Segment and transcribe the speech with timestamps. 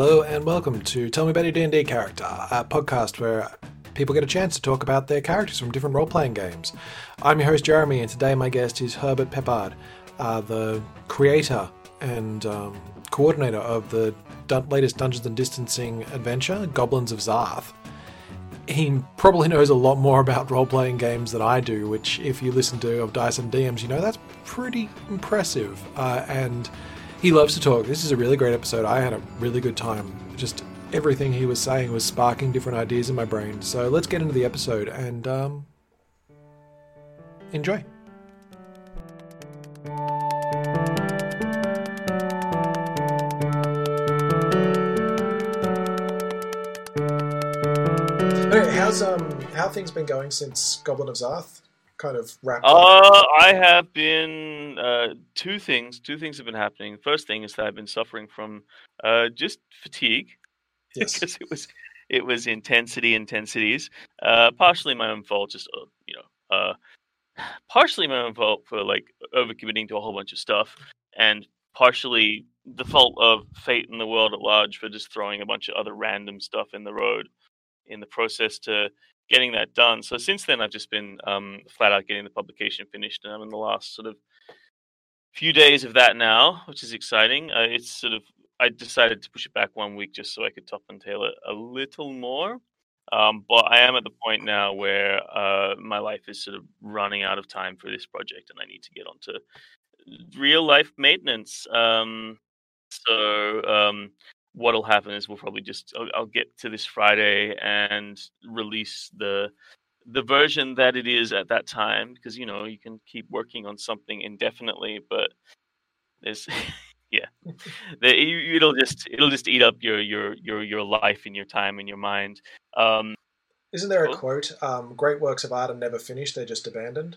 [0.00, 3.50] Hello and welcome to Tell Me About Your D&D Character, a podcast where
[3.94, 6.72] people get a chance to talk about their characters from different role-playing games.
[7.20, 9.72] I'm your host Jeremy, and today my guest is Herbert Peppard,
[10.20, 11.68] uh, the creator
[12.00, 12.80] and um,
[13.10, 14.14] coordinator of the
[14.46, 17.72] dun- latest Dungeons and Distancing adventure, Goblins of Zarth.
[18.68, 22.52] He probably knows a lot more about role-playing games than I do, which, if you
[22.52, 25.84] listen to of Dice and DMs, you know that's pretty impressive.
[25.96, 26.70] Uh, and
[27.20, 27.86] he loves to talk.
[27.86, 28.84] This is a really great episode.
[28.84, 30.12] I had a really good time.
[30.36, 33.60] Just everything he was saying was sparking different ideas in my brain.
[33.60, 35.66] So let's get into the episode and um,
[37.52, 37.84] enjoy.
[48.88, 51.60] How's um how things been going since Goblin of Zarth
[51.98, 52.74] kind of wrapped up?
[52.74, 56.00] Uh, I have been uh, two things.
[56.00, 56.96] Two things have been happening.
[57.02, 58.62] First thing is that I've been suffering from
[59.04, 60.28] uh, just fatigue
[60.96, 61.14] Yes.
[61.14, 61.68] because it was
[62.08, 63.90] it was intensity intensities.
[64.22, 66.74] Uh, partially my own fault, just uh, you know, uh,
[67.68, 69.04] partially my own fault for like
[69.34, 70.74] overcommitting to a whole bunch of stuff,
[71.18, 75.46] and partially the fault of fate and the world at large for just throwing a
[75.46, 77.28] bunch of other random stuff in the road
[77.86, 78.88] in the process to
[79.28, 80.02] getting that done.
[80.02, 83.42] So since then, I've just been um, flat out getting the publication finished, and I'm
[83.42, 84.16] in the last sort of
[85.34, 87.50] few days of that now, which is exciting.
[87.50, 88.22] Uh, it's sort of
[88.60, 91.24] I decided to push it back one week just so I could top and tail
[91.24, 92.58] it a little more.
[93.12, 96.64] Um, but I am at the point now where uh, my life is sort of
[96.82, 99.38] running out of time for this project, and I need to get onto
[100.36, 101.66] real life maintenance.
[101.72, 102.38] Um,
[102.90, 104.10] so um,
[104.58, 109.48] what'll happen is we'll probably just I'll, I'll get to this Friday and release the
[110.10, 113.66] the version that it is at that time because you know you can keep working
[113.66, 115.30] on something indefinitely, but
[116.22, 116.48] there's
[117.10, 117.26] yeah,
[118.00, 121.78] the, it'll just it'll just eat up your your your your life and your time
[121.78, 122.40] and your mind.
[122.76, 123.14] Um,
[123.72, 124.52] Isn't there a quote?
[124.62, 127.16] Um, Great works of art are never finished; they're just abandoned.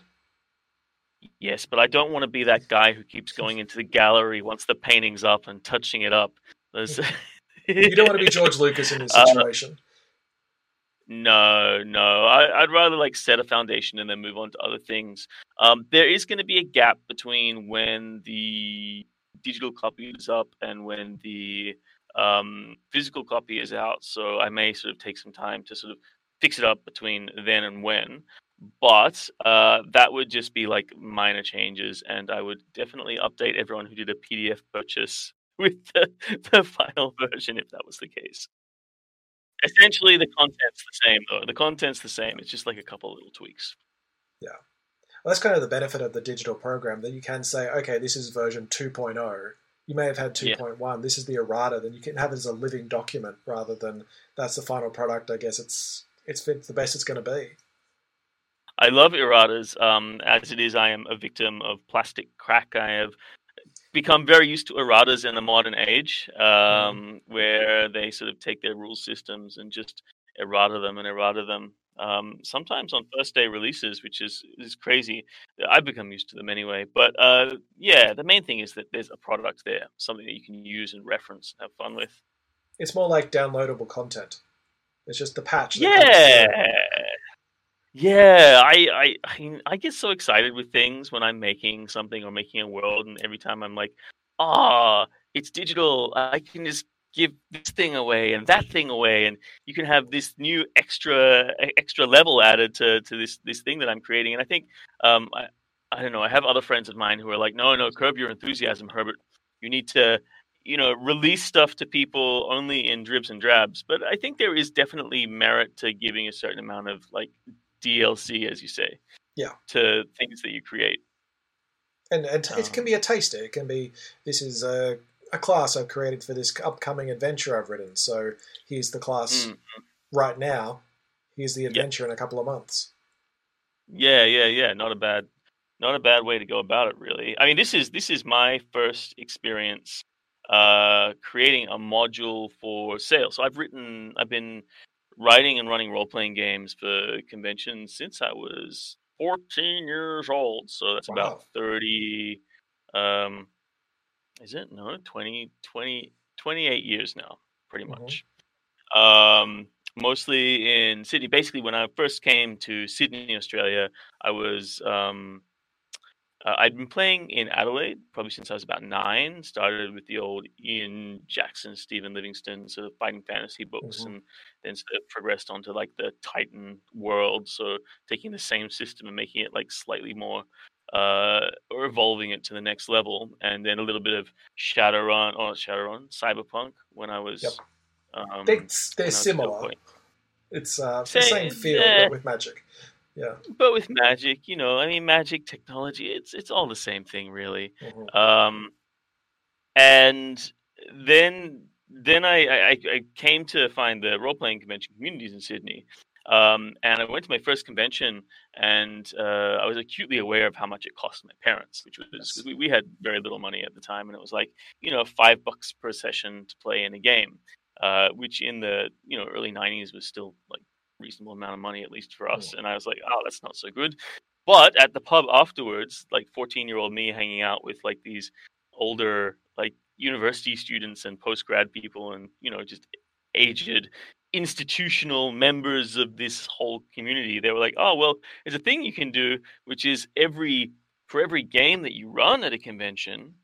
[1.40, 4.42] yes, but I don't want to be that guy who keeps going into the gallery
[4.42, 6.32] once the painting's up and touching it up.
[6.74, 7.00] There's-
[7.68, 9.78] You don't want to be George Lucas in this Uh, situation.
[11.08, 12.24] No, no.
[12.24, 15.28] I, I'd rather like set a foundation and then move on to other things.
[15.58, 19.06] Um, there is going to be a gap between when the
[19.42, 21.76] digital copy is up and when the
[22.14, 24.04] um, physical copy is out.
[24.04, 25.98] So I may sort of take some time to sort of
[26.40, 28.22] fix it up between then and when.
[28.80, 33.86] But uh, that would just be like minor changes, and I would definitely update everyone
[33.86, 36.08] who did a PDF purchase with the,
[36.50, 38.48] the final version if that was the case.
[39.64, 41.42] Essentially, the content's the same, though.
[41.46, 42.38] The content's the same.
[42.38, 43.76] It's just like a couple little tweaks.
[44.40, 44.50] Yeah.
[45.24, 47.98] Well, that's kind of the benefit of the digital program that you can say, okay,
[47.98, 49.50] this is version 2.0.
[49.86, 50.56] You may have had Yeah.
[50.56, 51.02] 2.1.
[51.02, 51.78] This is the errata.
[51.80, 54.04] Then you can have it as a living document rather than
[54.36, 55.30] that's the final product.
[55.30, 57.50] I guess it's it's, it's the best it's going to be.
[58.78, 59.80] I love erratas.
[59.80, 62.74] Um, as it is, I am a victim of plastic crack.
[62.74, 63.12] I have
[63.92, 68.62] become very used to erratas in the modern age, um, where they sort of take
[68.62, 70.02] their rule systems and just
[70.38, 71.72] errata them and errata them.
[71.98, 75.26] Um, sometimes on first day releases, which is is crazy.
[75.68, 76.86] I've become used to them anyway.
[76.92, 80.42] But uh, yeah, the main thing is that there's a product there, something that you
[80.42, 82.22] can use and reference and have fun with.
[82.78, 84.40] It's more like downloadable content.
[85.06, 85.76] It's just the patch.
[85.76, 86.46] Yeah.
[87.94, 92.62] Yeah, I, I I get so excited with things when I'm making something or making
[92.62, 93.92] a world, and every time I'm like,
[94.38, 96.12] ah, it's digital.
[96.16, 99.36] I can just give this thing away and that thing away, and
[99.66, 103.90] you can have this new extra extra level added to to this this thing that
[103.90, 104.32] I'm creating.
[104.32, 104.68] And I think
[105.04, 105.48] um I
[105.92, 106.22] I don't know.
[106.22, 109.16] I have other friends of mine who are like, no, no, curb your enthusiasm, Herbert.
[109.60, 110.18] You need to
[110.64, 113.84] you know release stuff to people only in dribs and drabs.
[113.86, 117.30] But I think there is definitely merit to giving a certain amount of like
[117.82, 118.98] DLC, as you say,
[119.36, 119.52] Yeah.
[119.68, 121.00] to things that you create.
[122.10, 123.38] And, and it Um, can be a taster.
[123.42, 123.92] It can be
[124.24, 124.98] this is a,
[125.32, 127.96] a class I've created for this upcoming adventure I've written.
[127.96, 128.32] So
[128.68, 129.58] here's the class Mm.
[130.12, 130.82] right now.
[131.36, 132.92] Here's the adventure in a couple of months.
[133.88, 134.74] Yeah, yeah, yeah.
[134.74, 135.26] Not a bad,
[135.80, 137.36] not a bad way to go about it, really.
[137.38, 140.04] I mean, this is this is my first experience
[140.50, 143.30] uh, creating a module for sale.
[143.30, 144.62] So I've written, I've been
[145.18, 150.70] writing and running role playing games for conventions since I was 14 years old.
[150.70, 151.14] So that's Wow.
[151.16, 152.42] about 30.
[152.94, 153.48] Um,
[154.40, 157.38] is it no 20, 20, 28 years now,
[157.70, 157.86] pretty Mhm.
[157.86, 158.24] much.
[158.94, 161.28] Um, mostly in Sydney.
[161.28, 163.90] Basically, when I first came to Sydney, Australia,
[164.22, 165.42] I was um,
[166.44, 169.42] uh, I'd been playing in Adelaide probably since I was about nine.
[169.42, 174.06] Started with the old Ian Jackson, Stephen Livingston sort of fighting fantasy books, Mhm.
[174.06, 174.22] and
[174.64, 177.48] then sort of progressed onto like the Titan world.
[177.48, 177.78] So
[178.08, 180.44] taking the same system and making it like slightly more,
[180.92, 185.38] uh, or evolving it to the next level, and then a little bit of Shadowrun
[185.38, 187.42] or Shadowrun Cyberpunk when I was.
[187.42, 187.52] Yep.
[188.14, 188.60] Um, they,
[188.96, 189.70] they're similar.
[190.50, 192.02] It's uh, the same feel, eh.
[192.02, 192.64] but with magic.
[193.14, 193.34] Yeah.
[193.58, 197.30] But with magic, you know, I mean, magic technology, it's it's all the same thing,
[197.30, 197.74] really.
[197.82, 198.14] Mhm.
[198.16, 198.70] Um,
[199.76, 200.52] and
[201.06, 205.86] then then I, I I came to find the role playing convention communities in Sydney.
[206.26, 208.22] Um, and I went to my first convention,
[208.54, 212.42] and uh, I was acutely aware of how much it cost my parents, which was
[212.46, 214.50] we, we had very little money at the time, and it was like
[214.80, 217.38] you know five bucks per session to play in a game,
[217.82, 220.62] uh, which in the you know early '90s was still like
[221.02, 222.54] reasonable amount of money at least for us.
[222.54, 223.96] And I was like, oh, that's not so good.
[224.46, 228.32] But at the pub afterwards, like 14 year old me hanging out with like these
[228.74, 232.86] older like university students and post grad people and you know just
[233.34, 233.88] aged
[234.32, 238.14] institutional members of this whole community they were like oh well
[238.44, 240.72] there's a thing you can do which is every
[241.06, 243.34] for every game that you run at a convention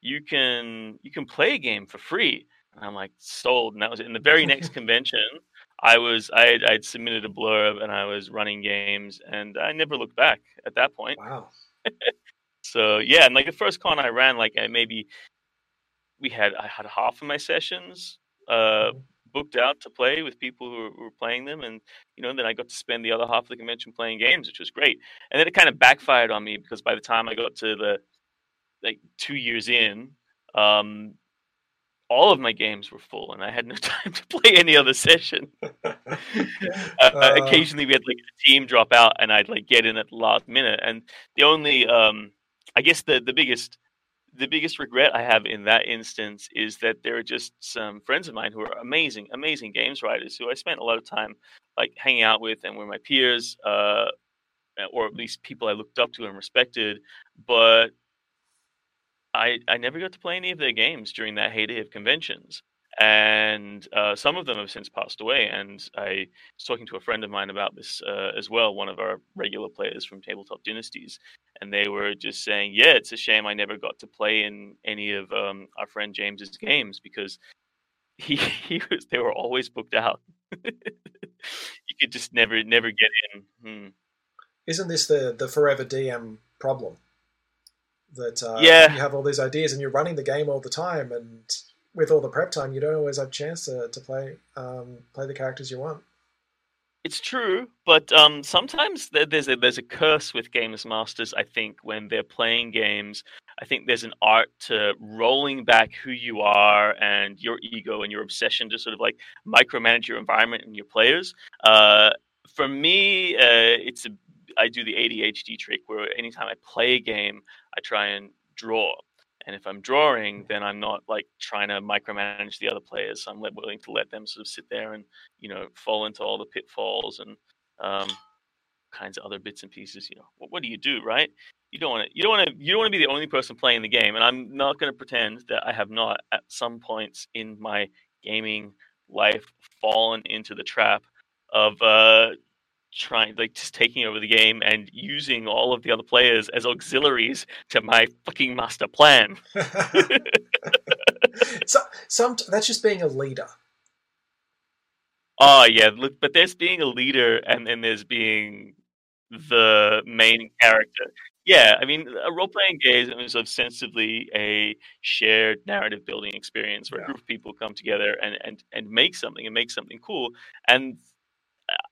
[0.00, 2.46] you can you can play a game for free
[2.76, 4.06] and i'm like sold and that was it.
[4.06, 5.20] in the very next convention
[5.82, 9.72] i was i had, I'd submitted a blurb and i was running games and i
[9.72, 11.48] never looked back at that point Wow.
[12.62, 15.06] so yeah, and like the first con I ran, like I maybe
[16.20, 19.02] we had I had half of my sessions uh, Mhm.
[19.32, 21.80] booked out to play with people who were, who were playing them, and
[22.16, 24.46] you know then I got to spend the other half of the convention playing games,
[24.48, 24.98] which was great.
[25.30, 27.76] And then it kind of backfired on me because by the time I got to
[27.76, 27.98] the
[28.82, 30.10] like two years in,
[30.54, 31.14] um,
[32.10, 34.94] all of my games were full, and I had no time to play any other
[34.94, 35.48] session.
[35.84, 35.94] uh,
[37.00, 40.08] Uh, occasionally we had like a team drop out and I'd like get in at
[40.10, 40.80] the last minute.
[40.82, 41.02] And
[41.36, 42.32] the only um
[42.76, 43.78] I guess the the biggest
[44.34, 48.28] the biggest regret I have in that instance is that there are just some friends
[48.28, 51.34] of mine who are amazing, amazing games writers who I spent a lot of time
[51.76, 54.06] like hanging out with and were my peers, uh,
[54.92, 57.00] or at least people I looked up to and respected.
[57.46, 57.88] But
[59.38, 62.62] I I never got to play any of their games during that heyday of conventions.
[63.00, 65.48] And uh, some of them have since passed away.
[65.52, 66.26] And I
[66.56, 69.20] was talking to a friend of mine about this uh, as well, one of our
[69.36, 71.20] regular players from Tabletop Dynasties,
[71.60, 74.74] and they were just saying, "Yeah, it's a shame I never got to play in
[74.84, 77.38] any of um, our friend James's games because
[78.16, 78.36] he
[78.68, 80.20] he was they were always booked out.
[80.64, 83.88] you could just never never get in." Hmm.
[84.66, 86.96] Isn't this the the forever DM problem?
[88.14, 88.92] That uh, Yeah.
[88.92, 91.44] you have all these ideas and you're running the game all the time, and
[91.94, 94.98] with all the prep time, you don't always have a chance to, to play um,
[95.12, 96.02] play the characters you want.
[97.04, 101.32] It's true, but um, sometimes there's a there's a curse with games masters.
[101.32, 103.24] I think when they're playing games,
[103.60, 108.10] I think there's an art to rolling back who you are and your ego and
[108.12, 109.16] your obsession to sort of like
[109.46, 111.34] micromanage your environment and your players.
[111.62, 112.10] Uh,
[112.48, 114.10] for me, uh, it's a
[114.58, 117.42] I do the ADHD trick where anytime I play a game,
[117.76, 118.92] I try and draw.
[119.46, 123.24] And if I'm drawing, then I'm not like trying to micromanage the other players.
[123.26, 125.04] I'm let- willing to let them sort of sit there and
[125.38, 127.36] you know fall into all the pitfalls and
[127.80, 128.08] um,
[128.90, 130.10] kinds of other bits and pieces.
[130.10, 131.30] You know, what, what do you do, right?
[131.70, 132.16] You don't want to.
[132.16, 132.54] You don't want to.
[132.58, 134.16] You don't want to be the only person playing the game.
[134.16, 137.88] And I'm not going to pretend that I have not, at some points in my
[138.22, 138.72] gaming
[139.08, 139.44] life,
[139.80, 141.04] fallen into the trap
[141.52, 142.30] of uh,
[142.98, 146.66] trying, like, just taking over the game and using all of the other players as
[146.66, 149.36] auxiliaries to my fucking master plan.
[151.66, 153.46] so, some that's just being a leader.
[155.40, 158.74] Oh yeah, look, but there's being a leader and then there's being
[159.30, 161.04] the main character.
[161.44, 167.00] Yeah, I mean, a role playing game is ostensibly a shared narrative building experience where
[167.00, 167.04] Yeah.
[167.04, 170.30] a group of people come together and, and, and make something and make something cool.
[170.66, 170.98] And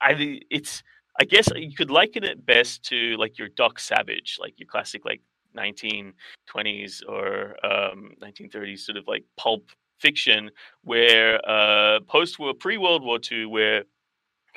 [0.01, 0.83] I it's
[1.19, 5.05] I guess you could liken it best to like your Doc Savage, like your classic
[5.05, 5.23] like
[5.57, 10.51] 1920s or um, 1930s sort of like pulp fiction
[10.83, 13.85] where uh, post war pre World War II where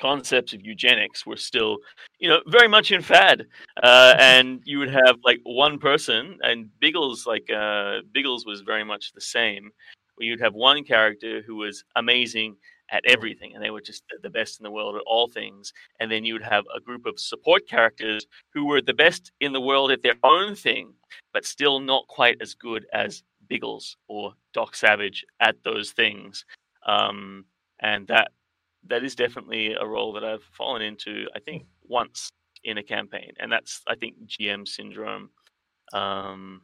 [0.00, 1.76] concepts of eugenics were still
[2.18, 3.46] you know very much in fad
[3.82, 8.84] uh, and you would have like one person and biggles like uh, biggles was very
[8.84, 9.70] much the same
[10.14, 12.56] where you'd have one character who was amazing
[12.90, 15.72] at everything and they were just the- the best in the world at all things
[16.00, 19.52] and then you would have a group of support characters who were the best in
[19.52, 20.94] the world at their own thing
[21.32, 26.44] but still not quite as good as biggles or doc savage at those things
[26.86, 27.44] um,
[27.80, 28.32] and that
[28.84, 31.26] that is definitely a role that I've fallen into.
[31.34, 32.30] I think once
[32.64, 35.30] in a campaign, and that's I think GM syndrome.
[35.92, 36.62] Um,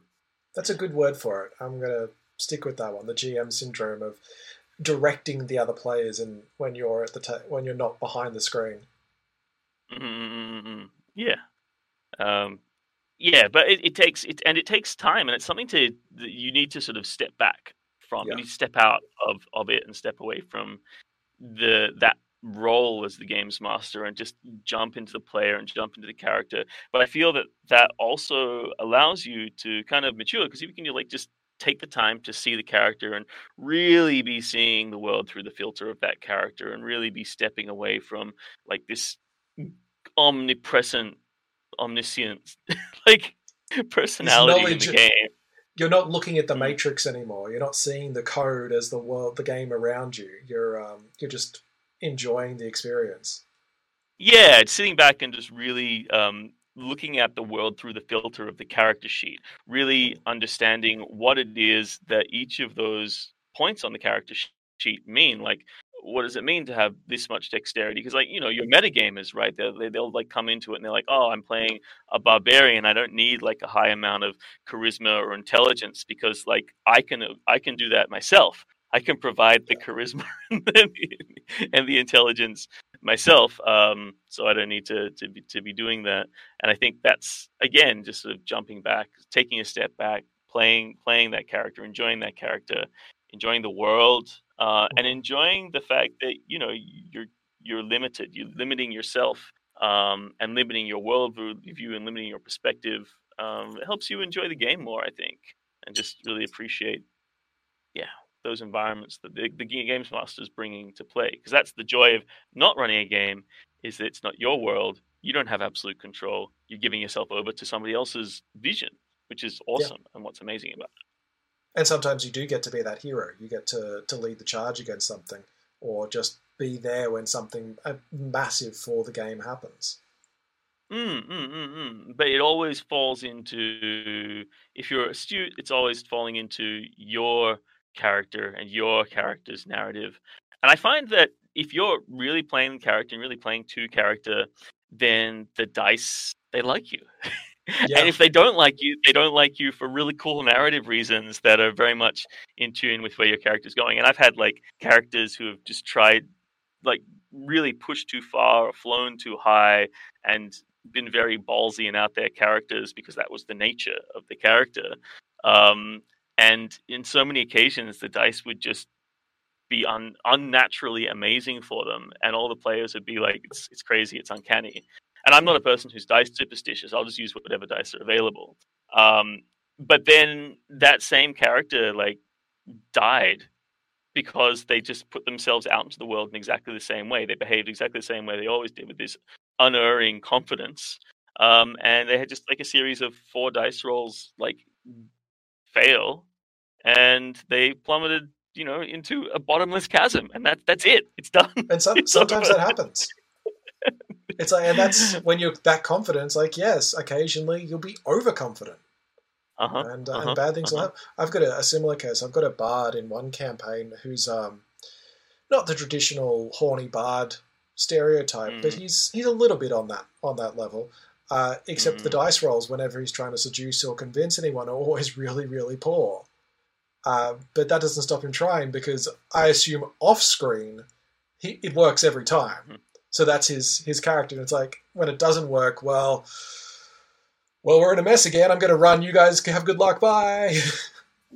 [0.55, 1.51] That's a good word for it.
[1.59, 2.07] I'm gonna
[2.37, 3.05] stick with that one.
[3.05, 4.17] The GM syndrome of
[4.81, 8.41] directing the other players, and when you're at the ta- when you're not behind the
[8.41, 8.79] screen.
[9.91, 11.35] mm-hmm, yeah,
[12.19, 12.59] um,
[13.19, 16.31] yeah, but it, it takes it and it takes time, and it's something to that
[16.31, 17.73] you need to sort of step back
[18.07, 18.27] from.
[18.27, 18.31] Yeah.
[18.31, 20.79] You need to step out of of it and step away from
[21.39, 25.93] the that role as the games master and just jump into the player and jump
[25.97, 26.63] into the character.
[26.91, 30.85] But I feel that that also allows you to kind of mature because you can
[30.85, 33.25] you like just take the time to see the character and
[33.57, 37.69] really be seeing the world through the filter of that character and really be stepping
[37.69, 38.33] away from
[38.67, 39.17] like this
[40.17, 41.15] omnipresent
[41.79, 42.55] omniscient
[43.07, 43.35] like
[43.89, 45.09] personality in the game
[45.75, 46.59] You're not looking at the Mm.
[46.59, 47.51] matrix anymore.
[47.51, 50.29] You're not seeing the code as the world, the game around you.
[50.47, 51.61] You're um, you're just
[52.01, 53.45] enjoying the experience.
[54.17, 58.47] yeah it's sitting back and just really um, looking at the world through the filter
[58.47, 63.91] of the character sheet really understanding what it is that each of those points on
[63.91, 64.35] the character
[64.77, 65.61] sheet mean like
[66.03, 67.99] what does it mean to have this much dexterity?
[67.99, 69.55] Because like you know your metagamers right?
[69.57, 71.79] They'll, they- they'll like come into it and they're like oh i'm playing
[72.11, 72.85] a barbarian.
[72.85, 74.37] I don't need like a high amount of
[74.69, 78.65] charisma or intelligence because like i can i can do that myself.
[78.93, 81.17] I can provide the charisma and the,
[81.73, 82.67] and the intelligence
[83.07, 86.27] myself um, so i don't need to to be, to be doing that.
[86.61, 90.97] And i think that's again just sort of jumping back taking a step back playing
[91.03, 92.85] playing that character enjoying that character
[93.31, 96.71] enjoying the world uh, and enjoying the fact that you know
[97.11, 97.29] you're
[97.61, 99.39] you're limited you're limiting yourself
[99.81, 103.07] um, and limiting your worldview and limiting your perspective
[103.39, 105.39] um, it helps you enjoy the game more i think
[105.85, 107.03] and just really appreciate
[107.93, 108.13] yeah
[108.47, 112.15] those environments that the, the games master is bringing to play because that's the joy
[112.15, 112.23] of
[112.55, 113.43] not running a game
[113.83, 117.51] is that it's not your world you don't have absolute control you're giving yourself over
[117.51, 118.89] to somebody else's vision
[119.29, 121.05] which is awesome and what's amazing about it
[121.75, 123.27] And sometimes you do get to be that hero.
[123.39, 125.43] You get to to lead the charge against something,
[125.79, 129.99] or just be there when something uh, massive for the game happens.
[130.91, 132.17] Mm, mm, mm, mm.
[132.17, 137.59] But it always falls into if you're astute, it's always falling into your
[137.97, 140.19] character and your character's narrative.
[140.63, 144.45] And I find that if you're really playing the character and really playing two character,
[144.91, 147.01] then the dice they like you.
[147.89, 147.99] Yeah.
[147.99, 151.41] And if they don't like you, they don't like you for really cool narrative reasons
[151.41, 152.25] that are very much
[152.57, 153.97] in tune with where your character's going.
[153.97, 156.25] And I've had like characters who have just tried
[156.85, 157.01] like
[157.33, 159.89] really pushed too far or flown too high
[160.23, 160.55] and
[160.91, 164.95] been very ballsy and out there characters because that was the nature of the character.
[165.43, 166.01] Um,
[166.37, 168.87] and in so many occasions, the dice would just
[169.69, 173.81] be un- unnaturally amazing for them, and all the players would be like, "It's it's
[173.83, 174.85] crazy, it's uncanny."
[175.25, 176.93] And I'm not a person who's dice superstitious.
[176.93, 178.55] I'll just use whatever dice are available.
[178.93, 179.41] Um,
[179.79, 182.19] but then that same character like
[182.93, 183.43] died
[184.13, 187.25] because they just put themselves out into the world in exactly the same way.
[187.25, 189.17] They behaved exactly the same way they always did with this
[189.59, 190.99] unerring confidence.
[191.39, 194.57] Um, and they had just like a series of four dice rolls like
[195.79, 196.25] fail,
[196.85, 201.09] and they plummeted, you know, into a bottomless chasm, and that that's it.
[201.17, 201.51] It's done.
[201.69, 202.57] And some, It's sometimes over.
[202.57, 203.07] that happens.
[204.39, 206.25] It's like, and that's when you're that confident.
[206.25, 208.77] It's like, yes, occasionally you'll be overconfident,
[209.57, 209.83] Uh-huh.
[209.93, 210.87] and, uh, uh-huh, and bad things will uh-huh.
[210.89, 210.99] happen.
[211.17, 212.21] I've got a, a similar case.
[212.21, 214.61] I've got a bard in one campaign who's um,
[215.49, 217.37] not the traditional horny bard
[217.73, 218.79] stereotype, but Mm.
[218.79, 220.91] he's he's a little bit on that on that level.
[221.29, 222.13] Uh, except the Mm.
[222.23, 226.25] dice rolls, whenever he's trying to seduce or convince anyone, are always really, really poor.
[227.05, 230.83] Uh, but that doesn't stop him trying because I assume off screen,
[231.37, 232.63] he, it works every time.
[232.69, 232.77] Mhm.
[233.09, 234.35] So that's his his character.
[234.35, 236.25] And it's like when it doesn't work, well,
[237.63, 238.51] well, we're in a mess again.
[238.51, 239.01] I'm going to run.
[239.01, 239.99] You guys have good luck.
[239.99, 240.59] Bye.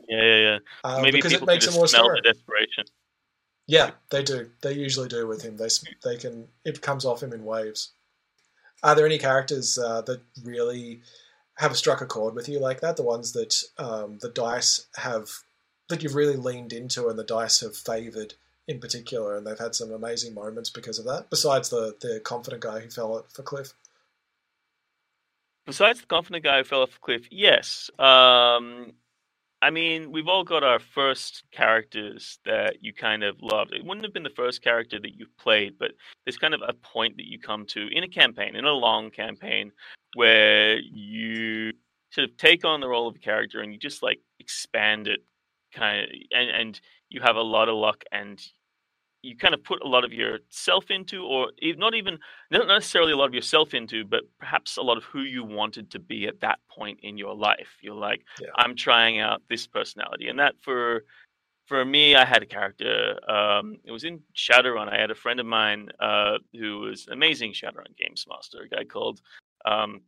[0.08, 0.58] Yeah, yeah, yeah.
[0.86, 2.86] Uh, Maybe because it makes can it more just smell the desperation.
[3.68, 4.50] Yeah, they do.
[4.62, 5.58] They usually do with him.
[5.58, 5.68] They
[6.04, 6.48] they can.
[6.66, 7.92] It comes off him in waves.
[8.84, 11.02] Are there any characters uh, that really
[11.58, 12.98] have struck a chord with you like that?
[12.98, 15.30] The ones that um, the dice have
[15.90, 18.34] that you've really leaned into, and the dice have favoured
[18.68, 21.30] in particular, and they've had some amazing moments because of that.
[21.30, 23.74] Besides the the confident guy who fell off a cliff.
[25.66, 27.92] Besides the confident guy who fell off a cliff, yes.
[28.00, 28.94] Um,
[29.62, 33.74] I mean, we've all got our first characters that you kind of loved.
[33.74, 35.92] It wouldn't have been the first character that you've played, but
[36.26, 39.12] there's kind of a point that you come to in a campaign, in a long
[39.12, 39.72] campaign,
[40.16, 41.74] where you
[42.10, 45.20] sort of take on the role of a character and you just like expand it,
[45.74, 48.42] kind of, and and you have a lot of luck and
[49.24, 52.18] you kind of put a lot of yourself into, or not even
[52.50, 55.92] not necessarily a lot of yourself into, but perhaps a lot of who you wanted
[55.92, 57.78] to be at that point in your life.
[57.82, 58.48] You're like, yeah.
[58.56, 61.04] I'm trying out this personality, and that for
[61.68, 63.18] for me, I had a character.
[63.30, 64.92] Um, it was in Shadowrun.
[64.92, 68.68] I had a friend of mine uh, who was an amazing Shadowrun games master, a
[68.68, 69.22] guy called
[69.66, 70.02] um,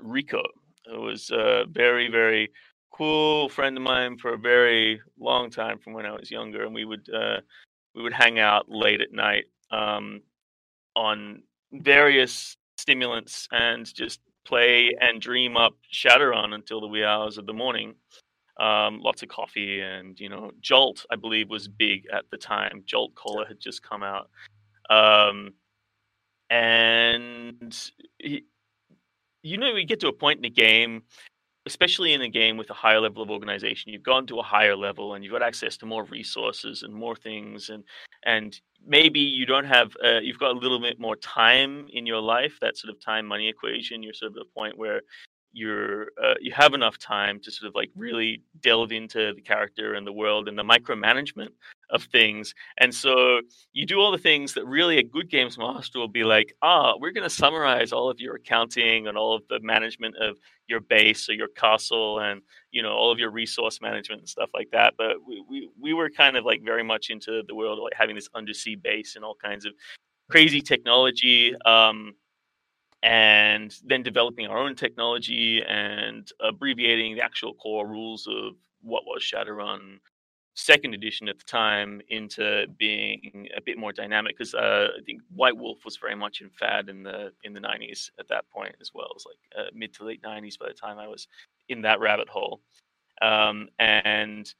[0.00, 0.42] Rico.
[0.90, 2.50] It was a very, very
[2.92, 6.74] cool friend of mine for a very long time from when I was younger, and
[6.74, 7.40] we would uh,
[7.94, 10.22] we would hang out late at night um,
[10.96, 11.42] on
[11.72, 17.52] various stimulants and just play and dream up Shadowrun until the wee hours of the
[17.52, 17.94] morning.
[18.58, 22.82] Um, lots of coffee and you know Jolt, I believe, was big at the time.
[22.84, 24.28] Jolt Cola had just come out,
[24.90, 25.54] um,
[26.50, 28.44] and he,
[29.42, 31.04] you know we get to a point in the game
[31.70, 34.76] especially in a game with a higher level of organization you've gone to a higher
[34.76, 37.84] level and you've got access to more resources and more things and
[38.24, 42.20] and maybe you don't have uh, you've got a little bit more time in your
[42.20, 45.00] life that sort of time money equation you're sort of at a point where
[45.52, 49.94] you're uh, you have enough time to sort of like really delve into the character
[49.94, 51.48] and the world and the micromanagement
[51.90, 52.54] of things.
[52.78, 53.40] And so
[53.72, 56.94] you do all the things that really a good games master will be like ah
[56.98, 60.36] we're going to summarize all of your accounting and all of the management of
[60.68, 64.50] your base or your castle and you know all of your resource management and stuff
[64.54, 64.94] like that.
[64.96, 67.94] But we, we, we were kind of like very much into the world of like
[67.96, 69.72] having this undersea base and all kinds of
[70.30, 72.14] crazy technology um,
[73.02, 79.22] and then developing our own technology and abbreviating the actual core rules of what was
[79.22, 79.98] Shadowrun
[80.54, 85.22] second edition at the time into being a bit more dynamic because uh, I think
[85.34, 88.74] White Wolf was very much in fad in the in the 90s at that point
[88.80, 89.06] as well.
[89.06, 91.28] It was like uh, mid to late 90s by the time I was
[91.68, 92.60] in that rabbit hole,
[93.22, 94.52] um, and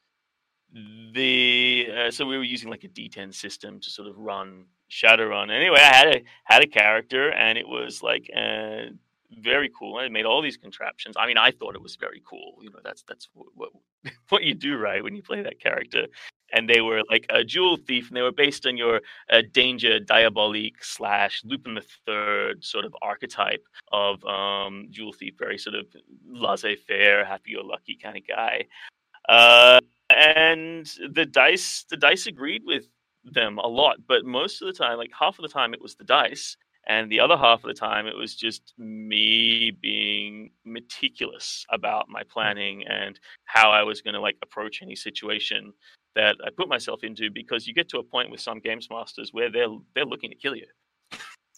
[1.13, 5.51] the uh, so we were using like a D10 system to sort of run Shadowrun.
[5.51, 8.91] Anyway, I had a had a character, and it was like uh,
[9.39, 9.97] very cool.
[9.99, 11.17] I made all these contraptions.
[11.19, 12.59] I mean, I thought it was very cool.
[12.63, 13.71] You know, that's that's what, what
[14.31, 16.07] what, you do, right, when you play that character.
[16.53, 20.01] And they were like a jewel thief, and they were based on your uh, Danger
[20.01, 25.87] Diabolik slash Lupin the Third sort of archetype of um, jewel thief, very sort of
[26.27, 28.65] laissez-faire, happy-go-lucky kind of guy.
[29.29, 29.79] Uh,
[30.17, 32.87] and the dice, the dice agreed with
[33.25, 35.95] them a lot, but most of the time, like half of the time, it was
[35.95, 36.57] the dice,
[36.87, 42.23] and the other half of the time, it was just me being meticulous about my
[42.23, 45.73] planning and how I was going to like approach any situation
[46.17, 47.31] that I put myself into.
[47.31, 50.37] Because you get to a point with some games masters where they're they're looking to
[50.37, 50.67] kill you.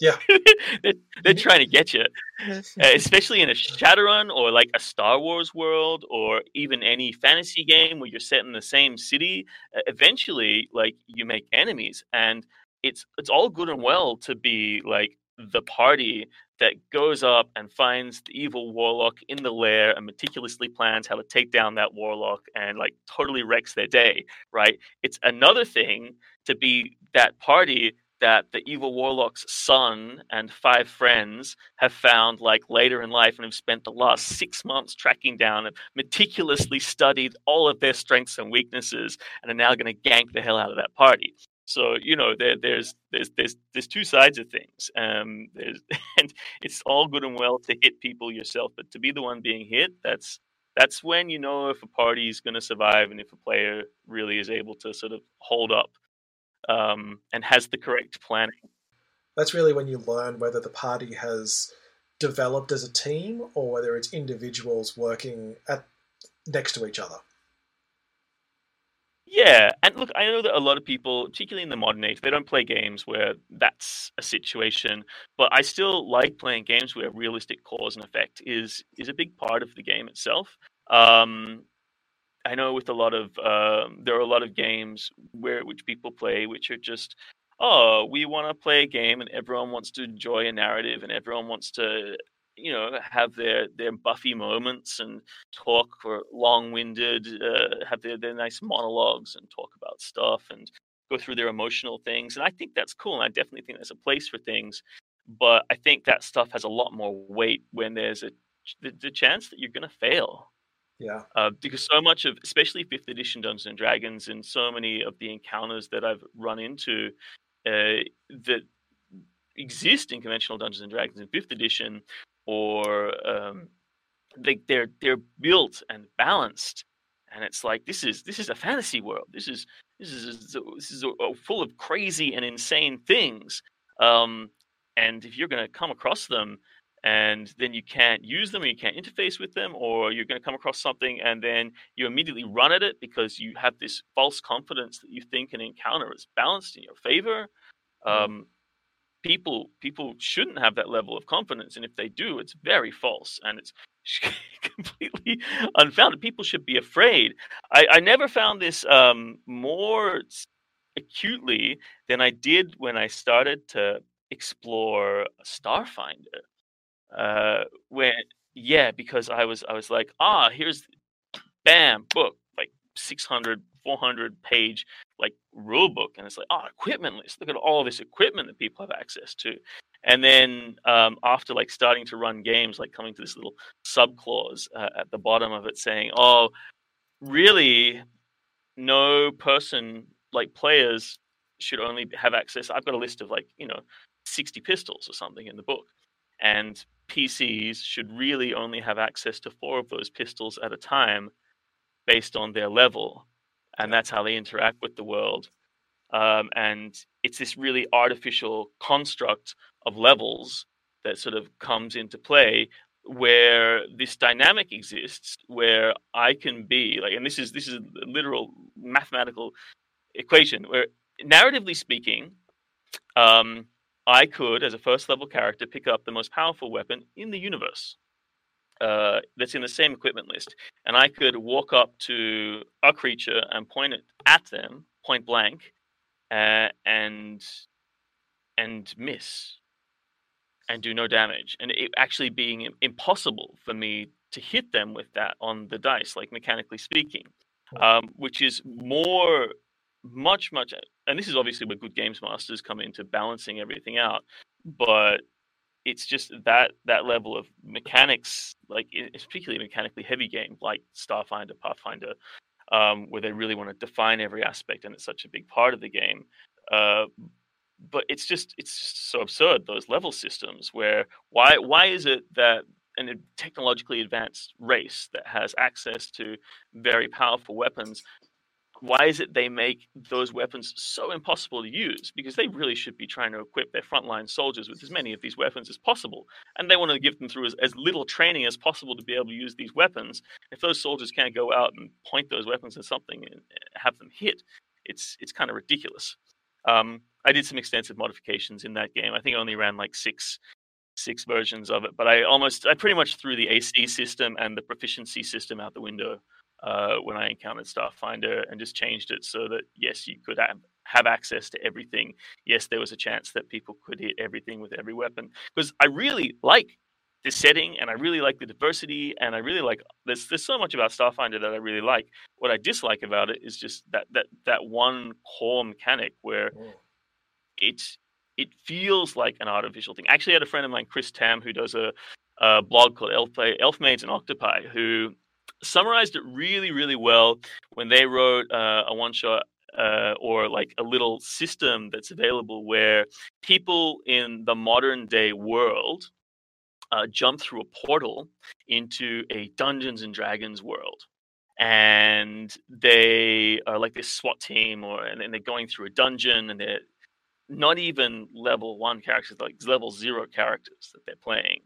[0.03, 0.17] Yeah,
[0.83, 5.21] they're, they're trying to get you, uh, especially in a Shadowrun or like a Star
[5.21, 9.47] Wars world or even any fantasy game where you're set in the same city.
[9.87, 12.45] Eventually, like you make enemies, and
[12.83, 16.27] it's it's all good and well to be like the party
[16.59, 21.17] that goes up and finds the evil warlock in the lair and meticulously plans how
[21.17, 24.79] to take down that warlock and like totally wrecks their day, right?
[25.05, 26.15] It's another thing
[26.47, 32.63] to be that party that the evil warlock's son and five friends have found like
[32.71, 37.35] later in life and have spent the last six months tracking down and meticulously studied
[37.47, 40.71] all of their strengths and weaknesses and are now going to gank the hell out
[40.71, 41.35] of that party.
[41.65, 44.91] So you know there, there's there's there's there's two sides of things.
[44.97, 45.49] Um,
[46.19, 46.33] and
[46.63, 49.67] it's all good and well to hit people yourself, but to be the one being
[49.69, 50.41] hit, that's
[50.77, 53.83] that's when you know if a party is going to survive and if a player
[54.07, 55.91] really is able to sort of hold up
[56.69, 58.55] um, and has the correct planning.
[59.37, 61.73] That's really when you learn whether the party has
[62.21, 65.87] developed as a team or whether it's individuals working at
[66.47, 67.17] next to each other.
[69.25, 72.21] Yeah, and look, I know that a lot of people, particularly in the modern age,
[72.21, 75.05] they don't play games where that's a situation.
[75.39, 79.35] But I still like playing games where realistic cause and effect is is a big
[79.39, 80.59] part of the game itself.
[80.91, 81.65] Um,
[82.45, 85.87] I know with a lot of um, there are a lot of games where which
[85.87, 87.17] people play which are just
[87.61, 91.13] oh we want to play a game and everyone wants to enjoy a narrative and
[91.13, 92.17] everyone wants to
[92.57, 95.21] you know have their their buffy moments and
[95.53, 100.71] talk for long-winded uh, have their, their nice monologues and talk about stuff and
[101.11, 102.37] go through their emotional things.
[102.37, 104.83] And i think that's cool and i definitely think there's a place for things
[105.39, 108.31] but i think that stuff has a lot more weight when there's a
[108.81, 110.52] the, the chance that you're going to fail
[111.03, 111.23] yeah.
[111.37, 115.19] Uh, because so much of, especially fifth edition Dungeons and Dragons, and so many of
[115.19, 117.11] the encounters that I've run into
[117.67, 118.63] uh, that
[119.57, 122.03] exist in conventional Dungeons and Dragons in fifth edition,
[122.47, 123.69] or um,
[124.39, 126.85] they, they're they're built and balanced,
[127.35, 129.27] and it's like this is this is a fantasy world.
[129.33, 129.67] This is
[129.99, 131.05] this is this is
[131.45, 133.63] full of crazy and insane things.
[134.01, 134.51] Um,
[134.97, 136.59] and if you're going to come across them
[137.05, 140.41] and then you can't use them or you can't interface with them or you're going
[140.41, 144.03] to come across something and then you immediately run at it because you have this
[144.15, 147.49] false confidence that you think an encounter is balanced in your favor.
[148.07, 148.25] Mm-hmm.
[148.25, 148.47] um,
[149.23, 153.39] people people shouldn't have that level of confidence and if they do it's very false
[153.45, 153.73] and it's
[154.63, 155.39] completely
[155.77, 156.21] unfounded.
[156.21, 157.35] People should be afraid.
[157.73, 160.23] I, I never found this um, more
[160.97, 163.99] acutely than i did when i started to
[164.31, 166.43] explore starfinder
[167.17, 168.13] uh, when
[168.55, 170.87] yeah, because I was I was like, ah, here's
[171.65, 174.87] bam book like 600 400 page
[175.19, 178.59] like rule book and it's like oh equipment list look at all this equipment that
[178.59, 179.55] people have access to
[180.05, 184.17] and then um, after like starting to run games like coming to this little sub
[184.17, 186.49] clause uh, at the bottom of it saying oh
[187.21, 188.01] really
[188.77, 191.19] no person like players
[191.61, 193.81] should only have access i've got a list of like you know
[194.25, 195.85] 60 pistols or something in the book
[196.43, 201.31] and PCs should really only have access to four of those pistols at a time
[202.07, 203.27] based on their level.
[203.79, 205.49] And that's how they interact with the world.
[206.13, 209.55] Um, and it's this really artificial construct
[209.87, 210.67] of levels
[211.05, 212.69] that sort of comes into play
[213.05, 217.81] where this dynamic exists where I can be like and this is this is a
[218.07, 219.51] literal mathematical
[220.15, 220.87] equation where
[221.25, 222.31] narratively speaking
[223.17, 223.67] um,
[224.07, 227.39] I could, as a first level character, pick up the most powerful weapon in the
[227.39, 227.97] universe
[228.81, 230.55] uh, that's in the same equipment list.
[230.85, 235.73] And I could walk up to a creature and point it at them, point blank,
[236.31, 237.45] uh, and
[238.59, 239.57] and miss
[240.69, 241.57] and do no damage.
[241.61, 246.17] And it actually being impossible for me to hit them with that on the dice,
[246.17, 247.25] like mechanically speaking,
[247.81, 249.49] um, which is more
[250.03, 250.75] much much
[251.07, 254.25] and this is obviously where good games masters come into balancing everything out
[254.65, 255.21] but
[255.85, 261.59] it's just that that level of mechanics like it's particularly mechanically heavy game like starfinder
[261.63, 262.15] pathfinder
[262.73, 265.75] um, where they really want to define every aspect and it's such a big part
[265.75, 266.25] of the game
[266.73, 267.05] uh,
[267.91, 272.23] but it's just it's just so absurd those level systems where why why is it
[272.35, 272.63] that
[272.97, 276.37] an technologically advanced race that has access to
[276.75, 278.03] very powerful weapons
[278.83, 282.13] why is it they make those weapons so impossible to use?
[282.17, 285.21] Because they really should be trying to equip their frontline soldiers with as many of
[285.23, 286.27] these weapons as possible.
[286.59, 289.15] And they want to give them through as, as little training as possible to be
[289.15, 290.23] able to use these weapons.
[290.51, 293.41] If those soldiers can't go out and point those weapons at something and
[293.77, 294.43] have them hit,
[294.85, 296.17] it's it's kind of ridiculous.
[296.67, 299.15] Um, I did some extensive modifications in that game.
[299.15, 300.41] I think I only ran like six
[300.97, 304.59] six versions of it, but I almost I pretty much threw the AC system and
[304.59, 306.19] the proficiency system out the window
[306.63, 310.59] uh, when I encountered Starfinder and just changed it so that yes, you could have,
[310.85, 312.15] have access to everything.
[312.47, 315.87] Yes, there was a chance that people could hit everything with every weapon because I
[315.87, 316.79] really like
[317.25, 320.59] the setting and I really like the diversity and I really like there's there's so
[320.59, 322.07] much about Starfinder that I really like.
[322.39, 326.73] What I dislike about it is just that that that one core mechanic where oh.
[327.59, 327.97] it's
[328.37, 330.07] it feels like an artificial thing.
[330.09, 331.93] Actually, I had a friend of mine, Chris Tamm, who does a,
[332.39, 335.15] a blog called Elf, Elf Maids and Octopi, who
[335.63, 337.39] summarized it really, really well
[337.71, 339.45] when they wrote uh, a one shot
[339.77, 343.07] uh, or like a little system that's available where
[343.43, 346.11] people in the modern day world
[346.91, 348.29] uh, jump through a portal
[348.69, 351.03] into a Dungeons and Dragons world.
[351.59, 356.51] And they are like this SWAT team, or and, and they're going through a dungeon,
[356.51, 356.81] and they're
[357.49, 361.61] not even level one characters, like level zero characters that they're playing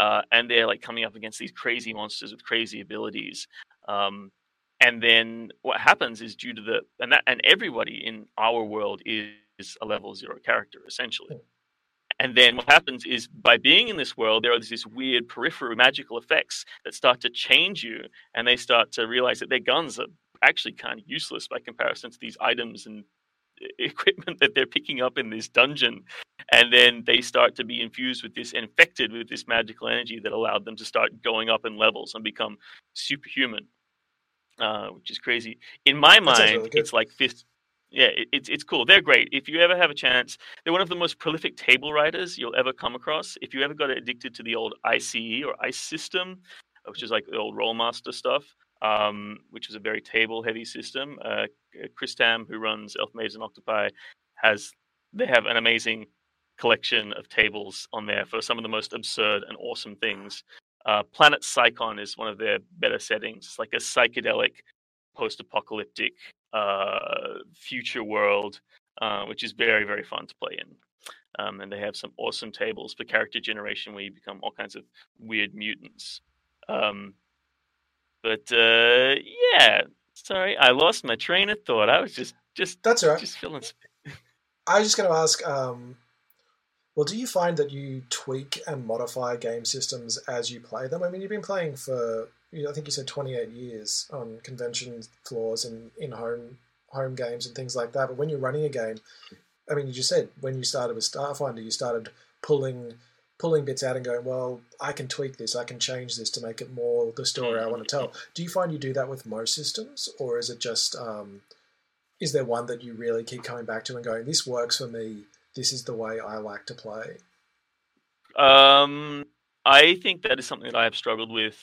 [0.00, 3.46] uh, and they're like coming up against these crazy monsters with crazy abilities.
[3.86, 4.32] Um,
[4.80, 9.02] and then what happens is due to the and that and everybody in our world
[9.04, 11.36] is a level zero character essentially.
[12.18, 15.76] And then what happens is by being in this world, there are these weird peripheral
[15.76, 17.98] magical effects that start to change you,
[18.34, 20.06] and they start to realize that their guns are
[20.42, 23.04] actually kind of useless by comparison to these items and
[23.78, 26.02] equipment that they're picking up in this dungeon
[26.52, 30.32] and then they start to be infused with this infected with this magical energy that
[30.32, 32.56] allowed them to start going up in levels and become
[32.94, 33.66] superhuman
[34.60, 35.58] uh, which is crazy.
[35.86, 37.44] In my mind really it's like fifth
[37.90, 38.84] yeah it, it's it's cool.
[38.84, 39.28] They're great.
[39.32, 42.56] If you ever have a chance they're one of the most prolific table writers you'll
[42.56, 43.36] ever come across.
[43.42, 46.40] If you ever got addicted to the old ice or ice system
[46.86, 48.44] which is like the old Rolemaster stuff
[48.82, 51.18] um, which is a very table heavy system.
[51.24, 51.46] Uh,
[51.94, 53.88] Chris Tamm, who runs Elf Maids and Octopi,
[54.34, 54.72] has
[55.12, 56.06] they have an amazing
[56.58, 60.44] collection of tables on there for some of the most absurd and awesome things.
[60.86, 63.46] Uh, Planet Psychon is one of their better settings.
[63.46, 64.52] It's like a psychedelic,
[65.16, 66.14] post-apocalyptic
[66.52, 68.60] uh, future world,
[69.00, 70.74] uh, which is very very fun to play in.
[71.38, 74.74] Um, and they have some awesome tables for character generation where you become all kinds
[74.74, 74.84] of
[75.18, 76.20] weird mutants.
[76.68, 77.14] Um,
[78.22, 79.14] but uh,
[79.52, 79.82] yeah,
[80.24, 81.88] sorry, I lost my train of thought.
[81.88, 83.20] I was just just that's all right.
[83.20, 83.62] Just feeling.
[84.66, 85.46] I was just going to ask.
[85.46, 85.96] Um,
[86.94, 91.02] well, do you find that you tweak and modify game systems as you play them?
[91.02, 95.64] I mean, you've been playing for I think you said 28 years on convention floors
[95.64, 98.08] and in home home games and things like that.
[98.08, 98.96] But when you're running a game,
[99.70, 102.10] I mean, you just said when you started with Starfinder, you started
[102.42, 102.94] pulling
[103.40, 106.42] pulling bits out and going, well, I can tweak this, I can change this to
[106.42, 108.12] make it more the story I want to tell.
[108.34, 111.40] Do you find you do that with most systems, or is it just um,
[112.20, 114.86] is there one that you really keep coming back to and going, this works for
[114.86, 115.22] me,
[115.56, 117.16] this is the way I like to play?
[118.36, 119.24] Um,
[119.64, 121.58] I think that is something that I have struggled with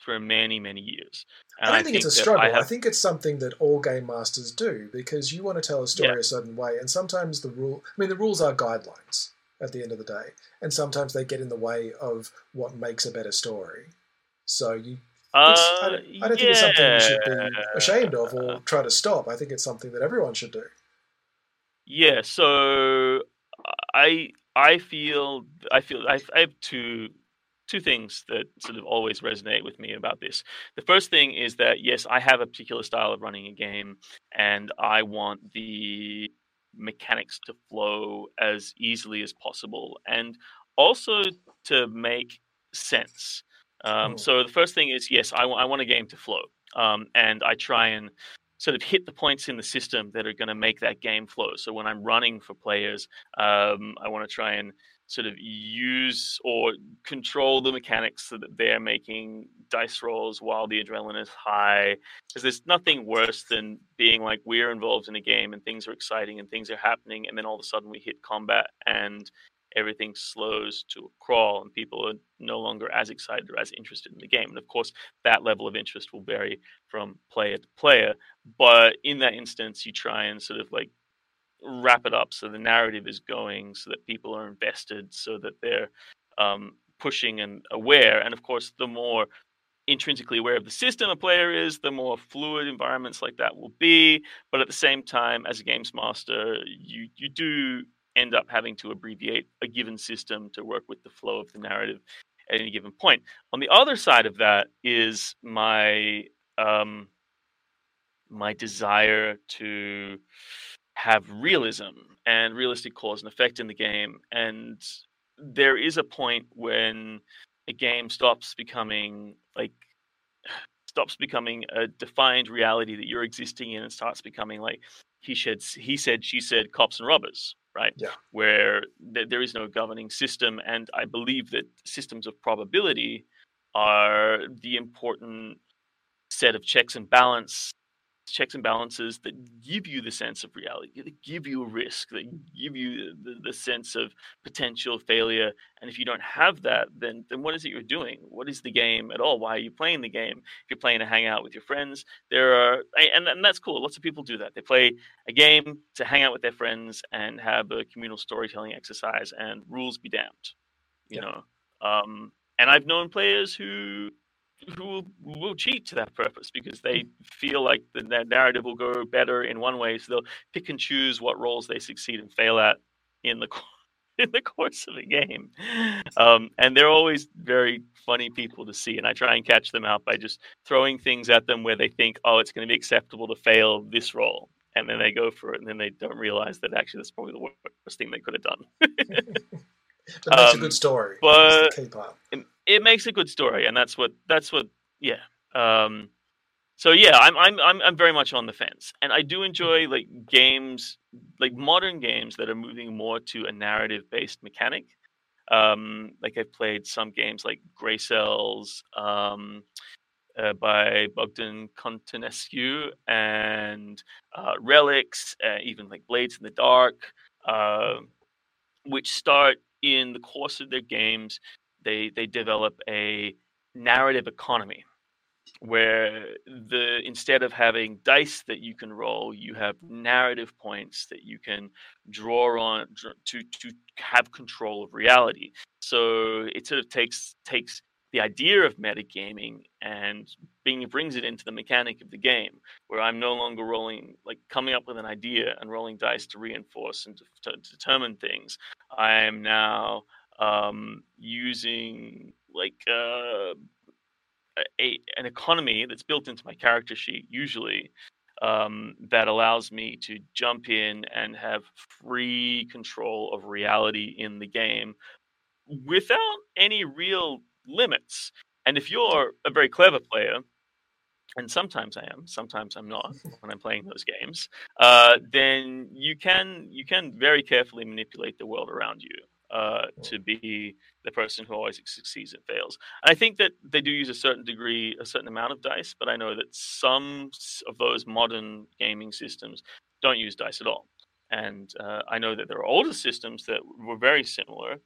[0.00, 1.26] for many, many years.
[1.60, 2.40] And I don't I think, think, it's a struggle.
[2.40, 2.62] I, have...
[2.62, 5.86] I, think it's something that all game masters do because you want to tell a
[5.86, 6.20] story yeah.
[6.20, 7.84] a certain way, and sometimes the rule.
[7.86, 9.28] I mean, the rules are guidelines
[9.60, 12.76] at the end of the day, and sometimes they get in the way of what
[12.76, 13.86] makes a better story.
[14.46, 14.98] So you.
[15.32, 16.44] Uh, I don't, I don't yeah.
[16.44, 19.28] think it's something you should be ashamed of or try to stop.
[19.28, 20.64] I think it's something that everyone should do.
[21.86, 22.22] Yeah.
[22.22, 23.20] So
[23.94, 27.10] I I feel I feel I, I have two
[27.68, 30.42] two things that sort of always resonate with me about this.
[30.74, 33.98] The first thing is that yes, I have a particular style of running a game,
[34.32, 36.32] and I want the
[36.76, 40.36] mechanics to flow as easily as possible, and
[40.76, 41.22] also
[41.64, 42.40] to make
[42.72, 43.42] sense.
[43.84, 46.42] Um, So the first thing is yes, I, w- I want a game to flow,
[46.76, 48.10] um, and I try and
[48.58, 51.26] sort of hit the points in the system that are going to make that game
[51.26, 51.56] flow.
[51.56, 54.72] So when I'm running for players, um, I want to try and
[55.10, 56.72] sort of use or
[57.04, 61.96] control the mechanics so that they're making dice rolls while the adrenaline is high.
[62.28, 65.92] Because there's nothing worse than being like we're involved in a game and things are
[65.92, 69.30] exciting and things are happening, and then all of a sudden we hit combat and
[69.76, 74.12] everything slows to a crawl and people are no longer as excited or as interested
[74.12, 74.48] in the game.
[74.48, 74.92] And of course,
[75.24, 78.14] that level of interest will vary from player to player.
[78.58, 80.90] But in that instance, you try and sort of like
[81.62, 85.54] wrap it up so the narrative is going so that people are invested so that
[85.62, 85.90] they're
[86.38, 89.26] um, pushing and aware and of course the more
[89.86, 93.72] intrinsically aware of the system a player is the more fluid environments like that will
[93.78, 97.82] be but at the same time as a games master you you do
[98.16, 101.58] end up having to abbreviate a given system to work with the flow of the
[101.58, 102.00] narrative
[102.50, 103.22] at any given point.
[103.52, 106.24] On the other side of that is my
[106.58, 107.08] um
[108.28, 110.18] my desire to
[111.02, 114.20] have realism and realistic cause and effect in the game.
[114.32, 114.82] And
[115.38, 117.20] there is a point when
[117.68, 119.72] a game stops becoming like
[120.88, 124.80] stops becoming a defined reality that you're existing in and starts becoming like
[125.20, 128.82] he said he said she said cops and robbers right yeah where
[129.14, 133.24] th- there is no governing system and i believe that systems of probability
[133.76, 135.58] are the important
[136.28, 137.70] set of checks and balance
[138.30, 142.10] checks and balances that give you the sense of reality, that give you a risk,
[142.10, 144.12] that give you the, the sense of
[144.44, 145.52] potential failure.
[145.80, 148.18] And if you don't have that, then then what is it you're doing?
[148.28, 149.38] What is the game at all?
[149.38, 150.38] Why are you playing the game?
[150.38, 153.80] If you're playing to hang out with your friends, there are and, and that's cool.
[153.82, 154.54] Lots of people do that.
[154.54, 154.96] They play
[155.28, 159.62] a game to hang out with their friends and have a communal storytelling exercise and
[159.68, 160.30] rules be damned.
[161.08, 161.30] You yeah.
[161.30, 161.42] know.
[161.82, 164.10] Um, and I've known players who
[164.76, 169.04] who will, will cheat to that purpose because they feel like the narrative will go
[169.04, 172.58] better in one way, so they'll pick and choose what rolls they succeed and fail
[172.58, 172.76] at
[173.24, 173.48] in the
[174.18, 175.50] in the course of a game.
[176.16, 179.84] Um, and they're always very funny people to see, and I try and catch them
[179.84, 182.76] out by just throwing things at them where they think, oh, it's going to be
[182.76, 184.50] acceptable to fail this roll.
[184.76, 187.32] And then they go for it, and then they don't realize that actually that's probably
[187.32, 189.24] the worst thing they could have done.
[190.24, 191.16] But that's um, a good story.
[191.20, 191.74] But
[192.32, 194.66] it, it, makes a good story, and that's what that's what
[195.00, 195.22] yeah.
[195.54, 196.10] Um,
[196.76, 199.88] so yeah, I'm I'm I'm I'm very much on the fence, and I do enjoy
[199.88, 200.98] like games,
[201.38, 204.86] like modern games that are moving more to a narrative-based mechanic.
[205.50, 209.64] Um, like I've played some games like Grey Cells um,
[210.38, 214.02] uh, by Bogdan Contanescu and
[214.34, 217.12] uh, Relics, uh, even like Blades in the Dark,
[217.46, 217.96] uh,
[218.86, 221.40] which start in the course of their games,
[221.84, 223.34] they they develop a
[223.74, 224.84] narrative economy
[225.60, 231.22] where the instead of having dice that you can roll, you have narrative points that
[231.22, 231.70] you can
[232.10, 232.86] draw on
[233.26, 235.52] to to have control of reality.
[235.80, 240.28] So it sort of takes takes the idea of metagaming and
[240.64, 244.38] being brings it into the mechanic of the game, where I'm no longer rolling like
[244.48, 248.58] coming up with an idea and rolling dice to reinforce and to, to determine things.
[248.96, 250.04] I am now
[250.40, 253.54] um, using like uh,
[254.80, 257.90] a, an economy that's built into my character sheet usually
[258.42, 261.62] um, that allows me to jump in and have
[262.02, 264.94] free control of reality in the game
[265.86, 268.32] without any real limits.
[268.66, 270.38] And if you're a very clever player,
[271.36, 274.48] and sometimes I am, sometimes I'm not when I'm playing those games,
[274.80, 279.16] uh, then you can you can very carefully manipulate the world around you
[279.52, 282.78] uh, to be the person who always succeeds and fails.
[283.02, 285.94] And I think that they do use a certain degree, a certain amount of dice,
[285.98, 287.30] but I know that some
[287.66, 289.62] of those modern gaming systems
[290.02, 290.86] don't use dice at all.
[291.30, 294.80] And uh, I know that there are older systems that were very similar,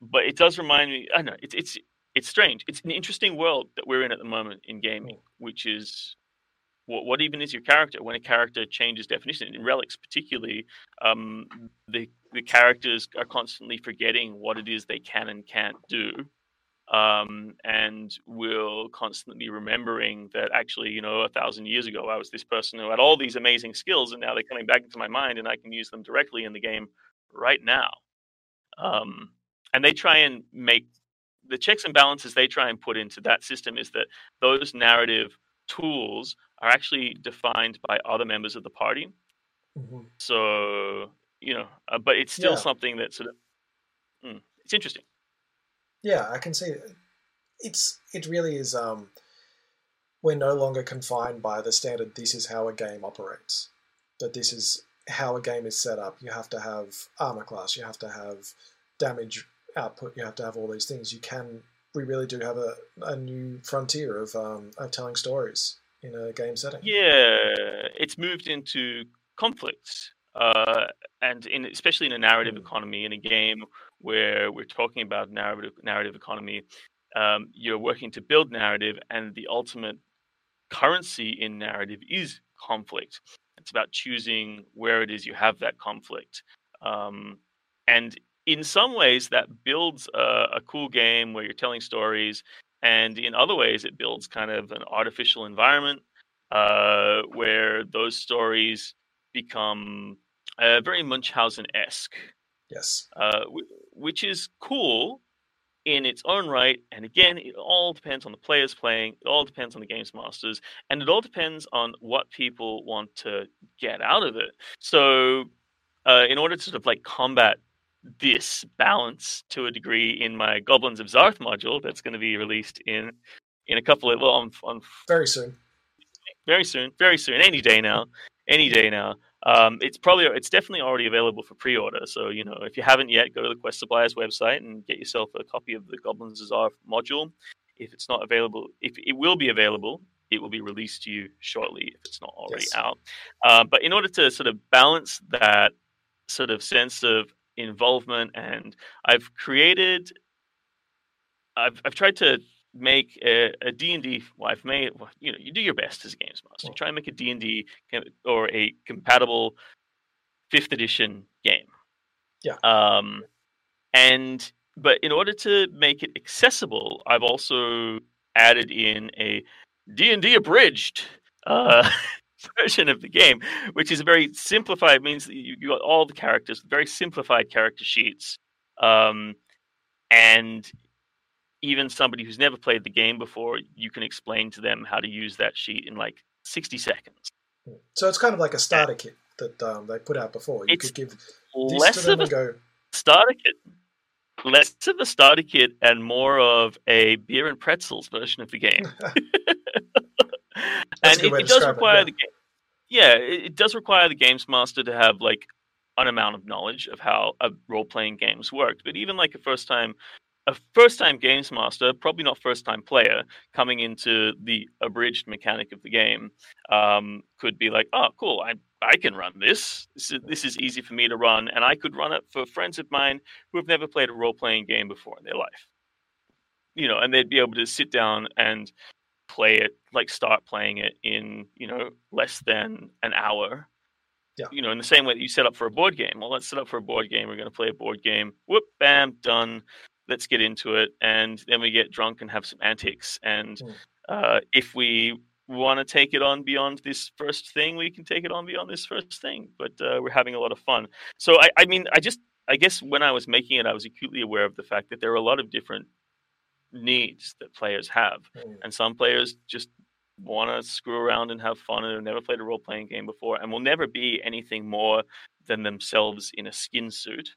[0.00, 1.08] but it does remind me.
[1.14, 1.78] I know it's it's
[2.14, 2.64] it's strange.
[2.66, 6.16] It's an interesting world that we're in at the moment in gaming, which is
[6.92, 9.54] what, what even is your character when a character changes definition?
[9.54, 10.66] In relics particularly
[11.02, 11.46] um,
[11.88, 16.10] the the characters are constantly forgetting what it is they can and can't do
[16.92, 22.30] um, and will constantly remembering that actually you know a thousand years ago i was
[22.30, 25.08] this person who had all these amazing skills and now they're coming back into my
[25.08, 26.88] mind and i can use them directly in the game
[27.32, 27.90] right now.
[28.78, 29.30] Um,
[29.72, 30.86] and they try and make
[31.48, 34.06] the checks and balances they try and put into that system is that
[34.40, 35.36] those narrative
[35.68, 39.08] tools are actually defined by other members of the party.
[39.78, 40.02] Mm-hmm.
[40.18, 42.58] So you know, uh, but it's still yeah.
[42.58, 43.34] something that sort of
[44.24, 45.02] mm, it's interesting.
[46.02, 46.92] Yeah, I can see it.
[47.60, 48.74] it's it really is.
[48.74, 49.08] Um,
[50.22, 52.14] we're no longer confined by the standard.
[52.14, 53.68] This is how a game operates.
[54.20, 56.18] That this is how a game is set up.
[56.20, 57.76] You have to have armor class.
[57.76, 58.52] You have to have
[58.98, 59.46] damage
[59.76, 60.16] output.
[60.16, 61.12] You have to have all these things.
[61.12, 61.62] You can.
[61.94, 66.32] We really do have a, a new frontier of um, of telling stories in a
[66.32, 66.80] game setting.
[66.82, 67.54] Yeah,
[67.98, 69.04] it's moved into
[69.36, 70.86] conflicts, uh,
[71.20, 72.60] and in especially in a narrative mm.
[72.60, 73.64] economy in a game
[73.98, 76.62] where we're talking about narrative narrative economy,
[77.16, 79.96] um, you're working to build narrative, and the ultimate
[80.70, 83.20] currency in narrative is conflict.
[83.58, 86.42] It's about choosing where it is you have that conflict,
[86.82, 87.38] um,
[87.86, 92.42] and in some ways that builds a, a cool game where you're telling stories
[92.82, 96.00] and in other ways it builds kind of an artificial environment
[96.50, 98.94] uh, where those stories
[99.32, 100.16] become
[100.58, 102.14] uh, very munchausen-esque
[102.70, 103.08] yes.
[103.16, 105.20] uh, w- which is cool
[105.84, 109.44] in its own right and again it all depends on the players playing it all
[109.44, 113.46] depends on the games masters and it all depends on what people want to
[113.80, 114.50] get out of it.
[114.78, 115.44] So
[116.06, 117.56] uh, in order to sort of like combat
[118.20, 122.36] this balance to a degree in my Goblins of Xarth module that's going to be
[122.36, 123.12] released in
[123.68, 125.56] in a couple of well on, on very soon,
[126.46, 128.06] very soon, very soon, any day now,
[128.48, 129.14] any day now.
[129.44, 132.00] Um, it's probably it's definitely already available for pre-order.
[132.06, 134.98] So you know if you haven't yet, go to the Quest Suppliers website and get
[134.98, 137.32] yourself a copy of the Goblins of Xarth module.
[137.78, 141.28] If it's not available, if it will be available, it will be released to you
[141.40, 142.74] shortly if it's not already yes.
[142.74, 142.98] out.
[143.44, 145.72] Uh, but in order to sort of balance that
[146.28, 150.12] sort of sense of involvement and I've created
[151.56, 152.40] I've I've tried to
[152.74, 156.14] make a, a D&D well I've made well, you know you do your best as
[156.14, 157.66] a games master you try and make a D&D
[158.24, 159.54] or a compatible
[160.52, 161.66] 5th edition game.
[162.42, 162.56] Yeah.
[162.64, 163.24] Um
[163.92, 167.98] and but in order to make it accessible I've also
[168.34, 169.44] added in a
[169.94, 171.04] D&D abridged
[171.46, 171.88] uh
[172.58, 173.40] version of the game,
[173.72, 175.02] which is a very simplified.
[175.02, 178.38] Means you, you got all the characters, very simplified character sheets,
[178.80, 179.34] um,
[180.10, 180.70] and
[181.62, 185.08] even somebody who's never played the game before, you can explain to them how to
[185.08, 187.30] use that sheet in like sixty seconds.
[187.94, 190.64] So it's kind of like a starter kit that um, they put out before.
[190.66, 191.16] You it's could give
[191.54, 192.54] less of a go...
[192.92, 193.54] starter kit,
[194.44, 198.58] less of a starter kit, and more of a beer and pretzels version of the
[198.58, 198.84] game.
[201.02, 202.04] and it, it does require it, yeah.
[202.04, 202.30] the game.
[202.92, 205.46] Yeah, it, it does require the games master to have like
[205.96, 208.80] an amount of knowledge of how a role playing games work.
[208.84, 209.94] But even like a first time
[210.46, 213.22] a first time games master, probably not first time player,
[213.54, 216.32] coming into the abridged mechanic of the game,
[216.68, 219.86] um, could be like, oh, cool, I, I can run this.
[219.94, 221.48] This is, this is easy for me to run.
[221.48, 223.20] And I could run it for friends of mine
[223.52, 225.66] who have never played a role playing game before in their life.
[226.74, 228.70] You know, and they'd be able to sit down and
[229.34, 233.68] play it like start playing it in you know less than an hour
[234.38, 234.46] yeah.
[234.50, 236.30] you know in the same way that you set up for a board game well
[236.30, 238.64] let's set up for a board game we're going to play a board game whoop
[238.80, 239.62] bam done
[240.08, 243.18] let's get into it, and then we get drunk and have some antics.
[243.22, 243.74] And Mm.
[244.08, 245.18] uh, if we
[245.48, 248.68] want to take it on beyond this first thing, we can take it on beyond
[248.70, 249.50] this first thing.
[249.58, 250.88] But uh, we're having a lot of fun.
[251.18, 253.84] So I, I mean, I just, I guess when I was making it, I was
[253.84, 255.86] acutely aware of the fact that there are a lot of different
[256.72, 258.58] needs that players have, Mm.
[258.64, 259.68] and some players just
[260.18, 263.06] want to screw around and have fun and have never played a role playing game
[263.06, 265.02] before and will never be anything more
[265.46, 267.28] than themselves in a skin suit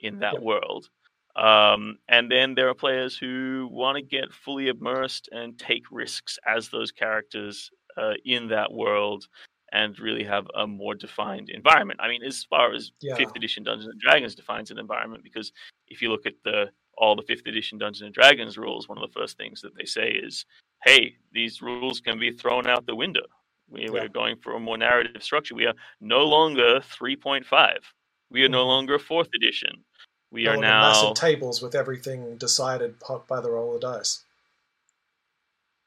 [0.00, 0.42] in that Yep.
[0.42, 0.90] world.
[1.36, 6.38] Um, and then there are players who want to get fully immersed and take risks
[6.46, 9.26] as those characters uh, in that world
[9.72, 11.98] and really have a more defined environment.
[12.00, 13.16] I mean, as far as Yeah.
[13.16, 15.52] fifth edition Dungeons and Dragons defines an environment, because
[15.88, 19.02] if you look at the all the fifth edition Dungeons and Dragons rules, one of
[19.08, 20.44] the first things that they say is,
[20.84, 23.26] "Hey, these rules can be thrown out the window.
[23.68, 23.90] We, Yeah.
[23.90, 25.54] We're going for a more narrative structure.
[25.54, 27.94] We are no longer 3.5.
[28.30, 28.68] We are no Mhm.
[28.68, 29.84] longer fourth edition.
[30.30, 32.96] We No are now massive tables with everything decided
[33.28, 34.24] by the roll of dice.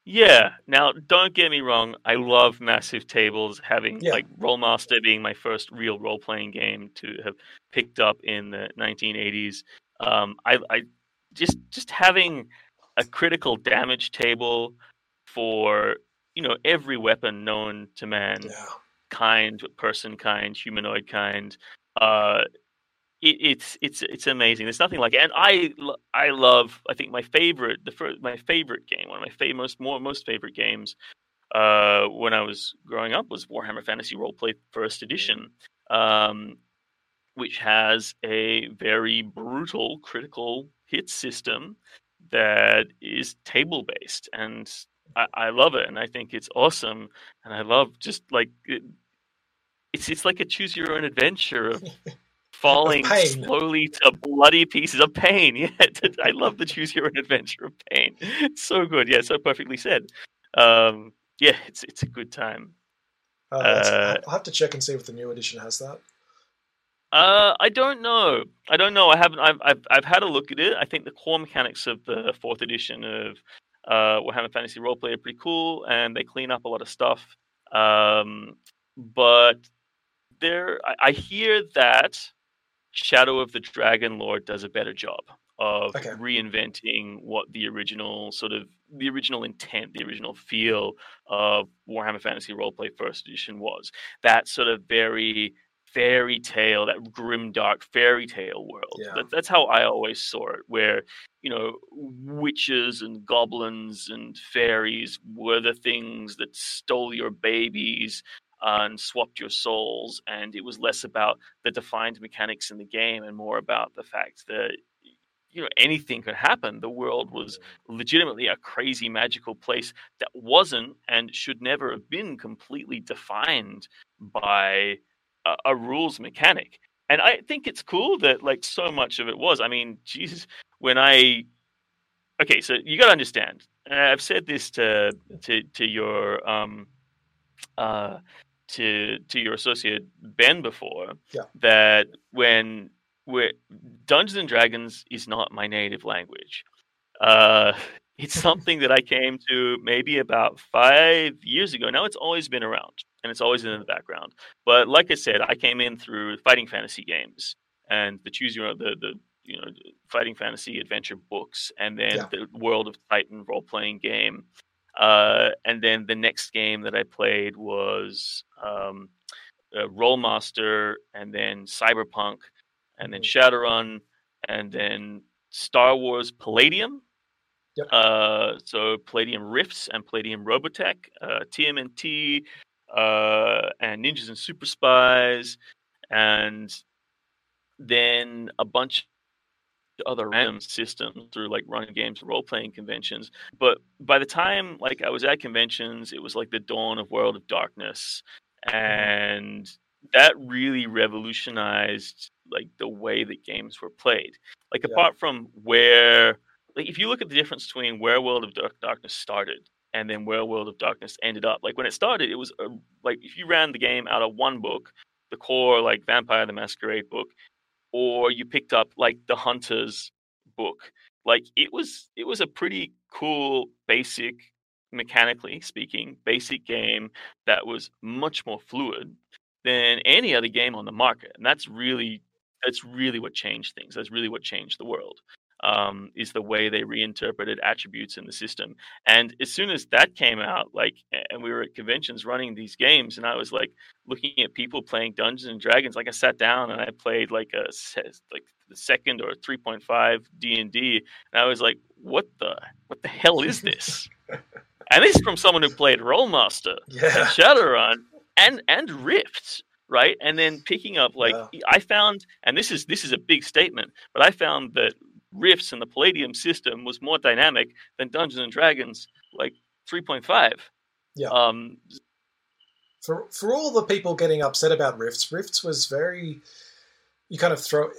[0.04, 0.54] Yeah.
[0.66, 1.94] Now, don't get me wrong.
[2.04, 3.60] I love massive tables.
[3.62, 4.12] Having Yeah.
[4.12, 7.36] like Rolemaster being my first real role playing game to have
[7.72, 9.64] picked up in the 1980s.
[10.00, 10.82] Um, I, I
[11.32, 12.48] just just having
[12.96, 14.74] a critical damage table
[15.26, 15.96] for
[16.34, 18.64] you know every weapon known to man Yeah.
[19.10, 21.56] kind, person kind, humanoid kind.
[22.00, 22.44] Uh,
[23.20, 24.66] it, it's it's it's amazing.
[24.66, 25.20] There's nothing like it.
[25.22, 25.72] And I
[26.14, 26.80] I love.
[26.88, 29.98] I think my favorite the first, my favorite game, one of my fa- most more
[30.00, 30.94] most favorite games,
[31.54, 35.50] uh, when I was growing up was Warhammer Fantasy Roleplay First Edition,
[35.90, 36.58] um,
[37.34, 41.76] which has a very brutal critical hit system
[42.30, 44.70] that is table based and.
[45.16, 47.08] I, I love it, and I think it's awesome,
[47.42, 48.82] and I love just like it,
[49.94, 51.82] it's it's like a choose your own adventure of
[52.52, 53.44] falling pain.
[53.44, 55.56] slowly to bloody pieces of pain.
[55.56, 55.70] Yeah,
[56.22, 58.16] I love the choose your own adventure of pain.
[58.20, 59.08] It's so good.
[59.08, 60.06] Yeah, so perfectly said.
[60.56, 62.74] Um, yeah, it's it's a good time.
[63.50, 66.00] Uh, Uh, I'll have to check and see if the new edition has that.
[67.10, 68.44] Uh, I don't know.
[68.68, 69.08] I don't know.
[69.08, 69.38] I haven't.
[69.38, 70.74] I've, I've I've had a look at it.
[70.78, 73.38] I think the core mechanics of the fourth edition of
[73.86, 77.24] uh, Warhammer Fantasy Roleplay are pretty cool, and they clean up a lot of stuff.
[77.72, 78.56] Um,
[78.96, 79.56] but
[80.40, 82.18] there, I, I hear that
[82.92, 85.20] Shadow of the Dragon Lord does a better job
[85.58, 86.10] of Okay.
[86.10, 90.92] reinventing what the original sort of the original intent, the original feel
[91.26, 93.90] of Warhammer Fantasy Roleplay First Edition was.
[94.22, 95.54] That sort of very
[95.92, 98.98] fairy tale, that grim, dark fairy tale world.
[98.98, 99.12] Yeah.
[99.16, 101.02] That, that's how I always saw it, where
[101.42, 108.22] you know witches and goblins and fairies were the things that stole your babies
[108.62, 112.84] uh, and swapped your souls, and it was less about the defined mechanics in the
[112.84, 114.76] game and more about the fact that
[115.50, 116.80] you know anything could happen.
[116.80, 117.98] The world was mm.
[117.98, 123.88] legitimately a crazy magical place that wasn't and should never have been completely defined
[124.20, 124.98] by
[125.48, 126.78] a, a rules mechanic.
[127.10, 129.60] And I think it's cool that like so much of it was.
[129.60, 130.46] I mean, Jesus,
[130.78, 131.44] when I
[132.42, 133.66] okay, so you got to understand.
[133.86, 136.86] And I've said this to to to your um
[137.78, 138.18] uh
[138.68, 141.42] to to your associate Ben before Yeah.
[141.60, 142.90] that when
[143.26, 143.52] we're
[144.06, 146.64] Dungeons and Dragons is not my native language.
[147.20, 147.72] Uh,
[148.18, 151.88] it's something that I came to maybe about five years ago.
[151.90, 154.34] Now it's always been around and it's always in the background.
[154.64, 157.56] But like I said, I came in through fighting fantasy games
[157.90, 159.14] and the choose your the the
[159.44, 159.68] you know
[160.08, 162.26] fighting fantasy adventure books, and then Yeah.
[162.30, 164.44] the World of Titan role playing game.
[164.98, 169.08] Uh, and then the next game that I played was um,
[169.76, 172.38] uh, Rolemaster, and then Cyberpunk,
[172.98, 174.00] and then Shadowrun,
[174.48, 177.02] and then Star Wars Palladium.
[177.76, 177.86] Yep.
[177.92, 182.42] Uh, so Palladium Rifts and Palladium Robotech, uh, TMNT,
[182.94, 185.58] uh, and Ninjas and Super Spies,
[186.10, 186.74] and
[187.78, 189.06] then a bunch
[190.00, 193.30] of other random systems through like running games role playing conventions.
[193.58, 197.10] But by the time like I was at conventions, it was like the dawn of
[197.10, 198.22] World of Darkness,
[198.70, 199.68] and
[200.14, 204.32] that really revolutionized like the way that games were played.
[204.72, 204.92] Like Yeah.
[204.92, 206.38] apart from where,
[206.76, 210.24] like if you look at the difference between where World of Darkness started and then
[210.24, 212.68] where World of Darkness ended up, like when it started, it was uh,
[213.04, 214.92] like if you ran the game out of one book,
[215.30, 217.28] the core like Vampire the Masquerade book,
[217.92, 220.12] or you picked up like the Hunters
[220.56, 220.92] book,
[221.24, 224.34] like it was it was a pretty cool basic
[224.92, 227.10] mechanically speaking basic game
[227.46, 229.14] that was much more fluid
[229.64, 232.22] than any other game on the market and that's really
[232.64, 233.94] that's really what changed things.
[233.94, 235.20] That's really what changed the world
[235.62, 238.76] um, is the way they reinterpreted attributes in the system.
[239.06, 240.94] And as soon as that came out, like,
[241.30, 243.72] and we were at conventions running these games, and I was like
[244.06, 245.96] looking at people playing Dungeons and Dragons.
[245.96, 247.70] Like, I sat down and I played like a
[248.32, 251.02] like the second or 3.5 D and D,
[251.32, 252.56] and I was like, what the
[252.86, 254.08] what the hell is this?
[254.28, 257.18] and this is from someone who played Rolemaster, yeah.
[257.18, 257.96] and Shadowrun,
[258.36, 261.60] and and Rift right and then picking up like yeah.
[261.68, 264.94] i found and this is this is a big statement but i found that
[265.32, 267.68] rifts in the Palladium system was more dynamic
[267.98, 269.54] than Dungeons and Dragons like
[269.90, 270.52] 3.5.
[271.16, 271.28] Yeah.
[271.28, 271.78] Um,
[273.00, 276.40] for for all the people getting upset about rifts, rifts was very
[277.28, 277.90] you kind of throw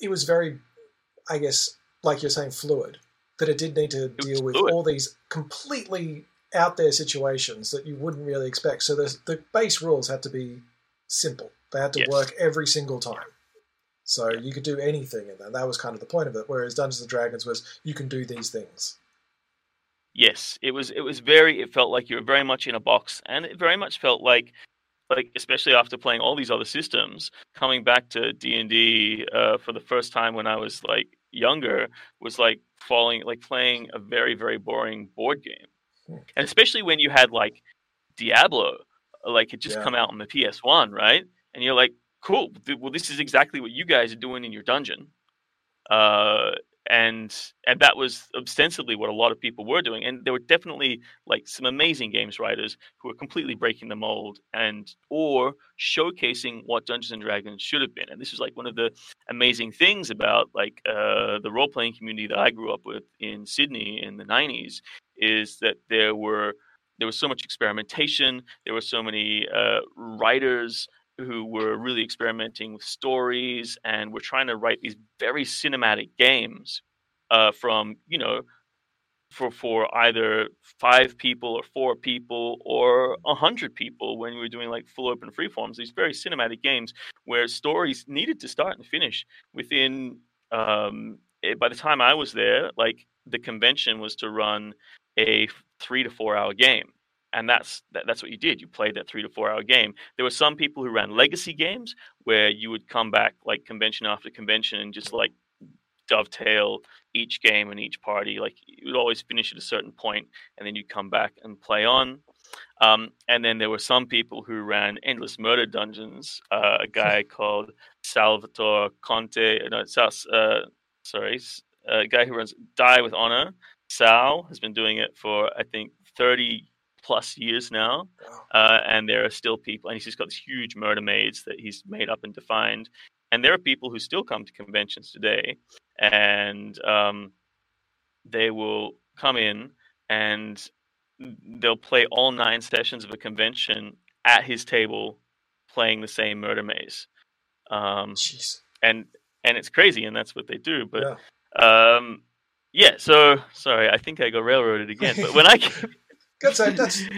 [0.00, 0.58] it was very
[1.28, 2.98] I guess like you're saying fluid
[3.38, 7.96] that it did need to deal with all these completely out there situations that you
[7.96, 8.82] wouldn't really expect.
[8.82, 10.60] So the the base rules had to be
[11.08, 11.50] simple.
[11.72, 12.08] They had to yes.
[12.08, 13.24] work every single time.
[14.10, 15.52] So you could do anything in that.
[15.52, 16.46] That was kind of the point of it.
[16.48, 18.98] Whereas Dungeons and Dragons was you can do these things.
[20.14, 20.90] Yes, it was.
[20.90, 21.60] It was very.
[21.60, 24.20] It felt like you were very much in a box, and it very much felt
[24.20, 24.52] like,
[25.10, 29.58] like especially after playing all these other systems, coming back to D and D uh,
[29.58, 31.86] for the first time when I was like younger
[32.20, 35.68] was like falling, like playing a very very boring board game,
[36.08, 36.16] hmm.
[36.34, 37.62] and especially when you had like
[38.16, 38.78] Diablo,
[39.24, 39.84] like it just yeah.
[39.84, 41.22] come out on the PS One, right?
[41.54, 41.92] And you're like,
[42.22, 42.50] cool.
[42.78, 45.08] Well, this is exactly what you guys are doing in your dungeon.
[45.90, 46.52] Uh,
[46.88, 50.38] and and that was ostensibly what a lot of people were doing and there were
[50.38, 56.62] definitely like some amazing games writers who were completely breaking the mold and or showcasing
[56.64, 58.90] what dungeons and dragons should have been and this was like one of the
[59.28, 64.02] amazing things about like uh, the role-playing community that i grew up with in sydney
[64.02, 64.80] in the 90s
[65.18, 66.54] is that there were
[66.98, 70.88] there was so much experimentation there were so many uh, writers
[71.20, 76.82] who were really experimenting with stories and were trying to write these very cinematic games
[77.30, 78.42] uh, from you know
[79.30, 80.48] for for either
[80.80, 85.08] five people or four people or a hundred people when we were doing like full
[85.08, 86.92] open free forms these very cinematic games
[87.24, 90.18] where stories needed to start and finish within
[90.50, 94.74] um, eh, by the time i was there like the convention was to run
[95.18, 95.48] a
[95.78, 96.90] three to four hour game
[97.32, 98.60] and that's that, that's what you did.
[98.60, 99.94] You played that three to four hour game.
[100.16, 104.06] There were some people who ran legacy games where you would come back like convention
[104.06, 105.32] after convention and just like
[106.08, 106.80] dovetail
[107.14, 108.38] each game and each party.
[108.38, 110.28] Like you would always finish at a certain point,
[110.58, 112.20] and then you come back and play on.
[112.80, 116.40] Um, and then there were some people who ran endless murder dungeons.
[116.50, 117.70] Uh, a guy called
[118.02, 119.84] Salvatore Conte, no,
[120.32, 120.60] uh,
[121.04, 121.40] sorry,
[121.88, 123.52] a guy who runs Die with Honor.
[123.88, 126.69] Sal has been doing it for I think 30
[127.10, 128.06] plus years now,
[128.54, 131.58] uh, and there are still people, and he's just got these huge murder maze that
[131.58, 132.88] he's made up and defined,
[133.32, 135.56] and there are people who still come to conventions today,
[135.98, 137.32] and um,
[138.24, 139.72] they will come in
[140.08, 140.70] and
[141.58, 145.18] they'll play all nine sessions of a convention at his table,
[145.74, 147.08] playing the same murder maze,
[147.72, 148.14] um,
[148.84, 149.06] and
[149.42, 151.02] and it's crazy, and that's what they do, but.
[151.02, 151.96] Yeah.
[151.96, 152.22] Um,
[152.72, 155.16] yeah, so sorry, I think I got railroaded again.
[155.16, 155.56] But when I
[156.40, 157.02] That's that's.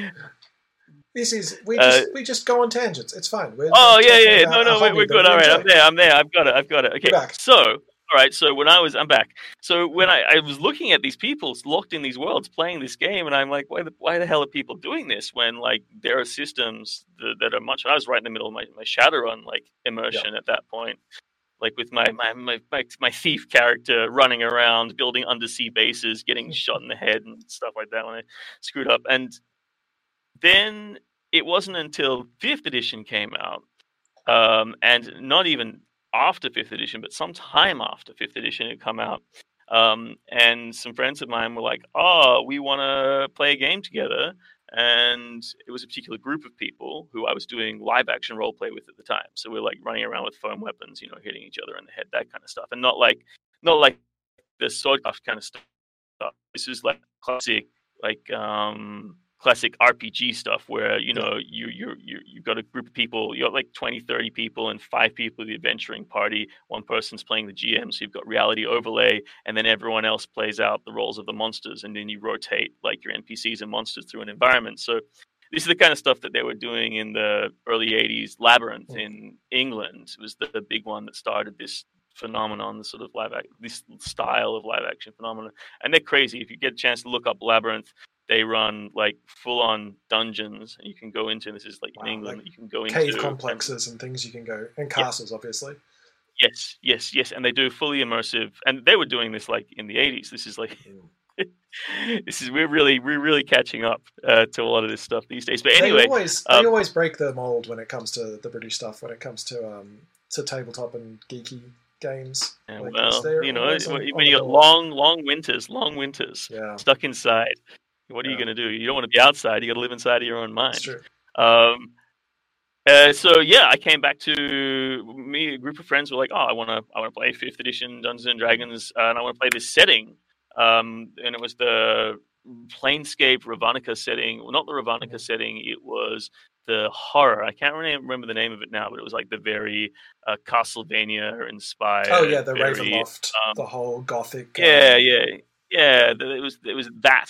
[1.14, 3.12] This is we uh, just uh, we just go on tangents.
[3.12, 3.54] It's fine.
[3.54, 5.26] We're, oh yeah, yeah, no, no, we're, we're good.
[5.26, 5.82] All right, I'm there.
[5.82, 6.14] I'm there.
[6.14, 6.54] I've got it.
[6.54, 6.94] I've got it.
[6.94, 7.10] Okay.
[7.32, 8.32] So all right.
[8.34, 9.36] So when I was, I'm back.
[9.60, 12.96] So when I, I was looking at these people locked in these worlds playing this
[12.96, 15.82] game, and I'm like, why the why the hell are people doing this when like
[16.02, 17.84] there are systems that, that are much.
[17.86, 20.38] I was right in the middle of my my Shadowrun like immersion yeah.
[20.38, 20.98] at that point,
[21.62, 26.52] like with my, my my, my my thief character running around building undersea bases, getting
[26.52, 28.22] shot in the head and stuff like that when I
[28.60, 29.02] screwed up.
[29.08, 29.32] And
[30.42, 30.98] then
[31.30, 33.62] it wasn't until fifth edition came out,
[34.26, 35.80] um, and not even
[36.12, 39.22] after fifth edition, but some time after fifth edition had come out.
[39.70, 43.80] Um, and some friends of mine were like, "Oh, we want to play a game
[43.82, 44.34] together."
[44.72, 48.52] And it was a particular group of people who I was doing live action role
[48.52, 49.26] play with at the time.
[49.34, 51.84] So we are like running around with foam weapons, you know, hitting each other in
[51.84, 53.24] the head, that kind of stuff, and not like
[53.62, 53.98] not like
[54.60, 55.62] the swordcraft kind of stuff.
[56.52, 57.66] This is like classic,
[58.02, 62.86] like um, classic RPG stuff where you know you you you you've got a group
[62.86, 66.48] of people, you got like 20, 30 people, and five people the adventuring party.
[66.68, 70.60] One person's playing the GM, so you've got reality overlay, and then everyone else plays
[70.60, 74.06] out the roles of the monsters, and then you rotate like your NPCs and monsters
[74.10, 74.78] through an environment.
[74.78, 75.00] So
[75.50, 78.36] this is the kind of stuff that they were doing in the early 80s.
[78.38, 79.04] Labyrinth mm.
[79.04, 81.84] in England was the, the big one that started this
[82.14, 85.50] phenomenon, the sort of live act, this style of live action phenomenon.
[85.82, 86.40] And they're crazy.
[86.40, 87.92] If you get a chance to look up Labyrinth,
[88.32, 92.04] they run like full on dungeons and you can go into this is like wow,
[92.04, 94.66] in England like you can go into cave complexes and, and, things you can go
[94.78, 95.36] and castles yeah.
[95.36, 95.74] obviously
[96.40, 99.86] Yes, yes, yes, and they do fully immersive, and they were doing this like in
[99.86, 100.30] the '80s.
[100.30, 100.76] This is like,
[101.38, 101.46] mm.
[102.26, 105.28] this is we're really we're really catching up uh, to a lot of this stuff
[105.28, 105.62] these days.
[105.62, 108.48] But anyway, they always um, they always break the mold when it comes to the
[108.48, 109.02] British stuff.
[109.02, 109.98] When it comes to um
[110.30, 111.60] to tabletop and geeky
[112.00, 112.56] games.
[112.68, 116.76] Yeah, like, well, you know, on, when you got long long winters, long winters, yeah.
[116.76, 117.54] stuck inside,
[118.08, 118.36] what are yeah.
[118.36, 118.70] you going to do?
[118.70, 119.62] You don't want to be outside.
[119.62, 120.86] You got to live inside of your own mind.
[121.36, 121.92] Um,
[122.86, 125.54] uh, so yeah, I came back to me.
[125.54, 127.60] A group of friends were like, "Oh, I want to, I want to play Fifth
[127.60, 130.16] Edition Dungeons and Dragons, uh, and I want to play this setting."
[130.56, 132.18] Um, and it was the
[132.68, 134.40] Planescape Ravnica setting.
[134.40, 135.16] Well, not the Ravnica mm-hmm.
[135.18, 135.58] setting.
[135.64, 136.30] It was
[136.66, 137.44] the horror.
[137.44, 139.92] I can't really remember the name of it now, but it was like the very
[140.26, 142.08] uh, Castlevania inspired.
[142.10, 144.58] Oh yeah, the very, Ravenloft, um, the whole gothic.
[144.58, 145.02] Yeah, um...
[145.02, 145.24] yeah,
[145.70, 146.12] yeah.
[146.18, 147.28] It was it was that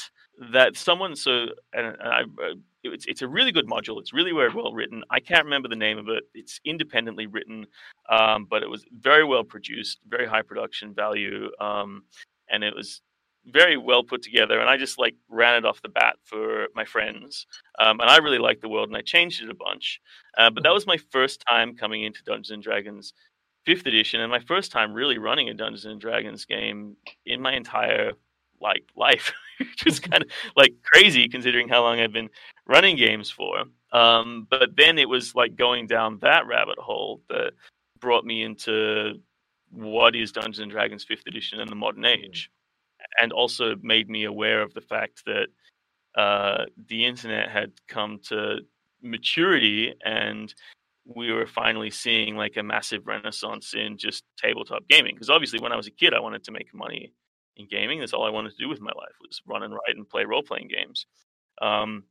[0.52, 2.54] that someone so and I uh,
[2.84, 4.00] it's it's a really good module.
[4.00, 5.04] It's really very well written.
[5.10, 6.24] I can't remember the name of it.
[6.34, 7.66] It's independently written,
[8.08, 12.04] um, but it was very well produced, very high production value, um,
[12.48, 13.02] and it was
[13.46, 14.60] very well put together.
[14.60, 17.46] And I just like ran it off the bat for my friends,
[17.78, 20.00] um, and I really liked the world, and I changed it a bunch.
[20.36, 20.74] Uh, but that mm-hmm.
[20.74, 23.12] was my first time coming into Dungeons and Dragons
[23.64, 27.54] fifth edition, and my first time really running a Dungeons and Dragons game in my
[27.54, 28.12] entire
[28.60, 29.32] like life.
[29.76, 32.30] just kind of like crazy considering how long I've been
[32.66, 33.64] running games for.
[33.92, 37.52] Um, but then it was like going down that rabbit hole that
[38.00, 39.20] brought me into
[39.70, 42.16] what is Dungeons and Dragons 5th edition in the modern mm.
[42.16, 42.50] age,
[43.20, 45.48] and also made me aware of the fact that
[46.20, 48.58] uh, the internet had come to
[49.02, 50.54] maturity and
[51.04, 55.14] we were finally seeing like a massive renaissance in just tabletop gaming.
[55.14, 57.12] Because obviously, when I was a kid, I wanted to make money
[57.56, 58.00] in gaming.
[58.00, 60.24] That's all I wanted to do with my life was run and write and play
[60.24, 61.06] role playing games.
[61.60, 62.04] Um,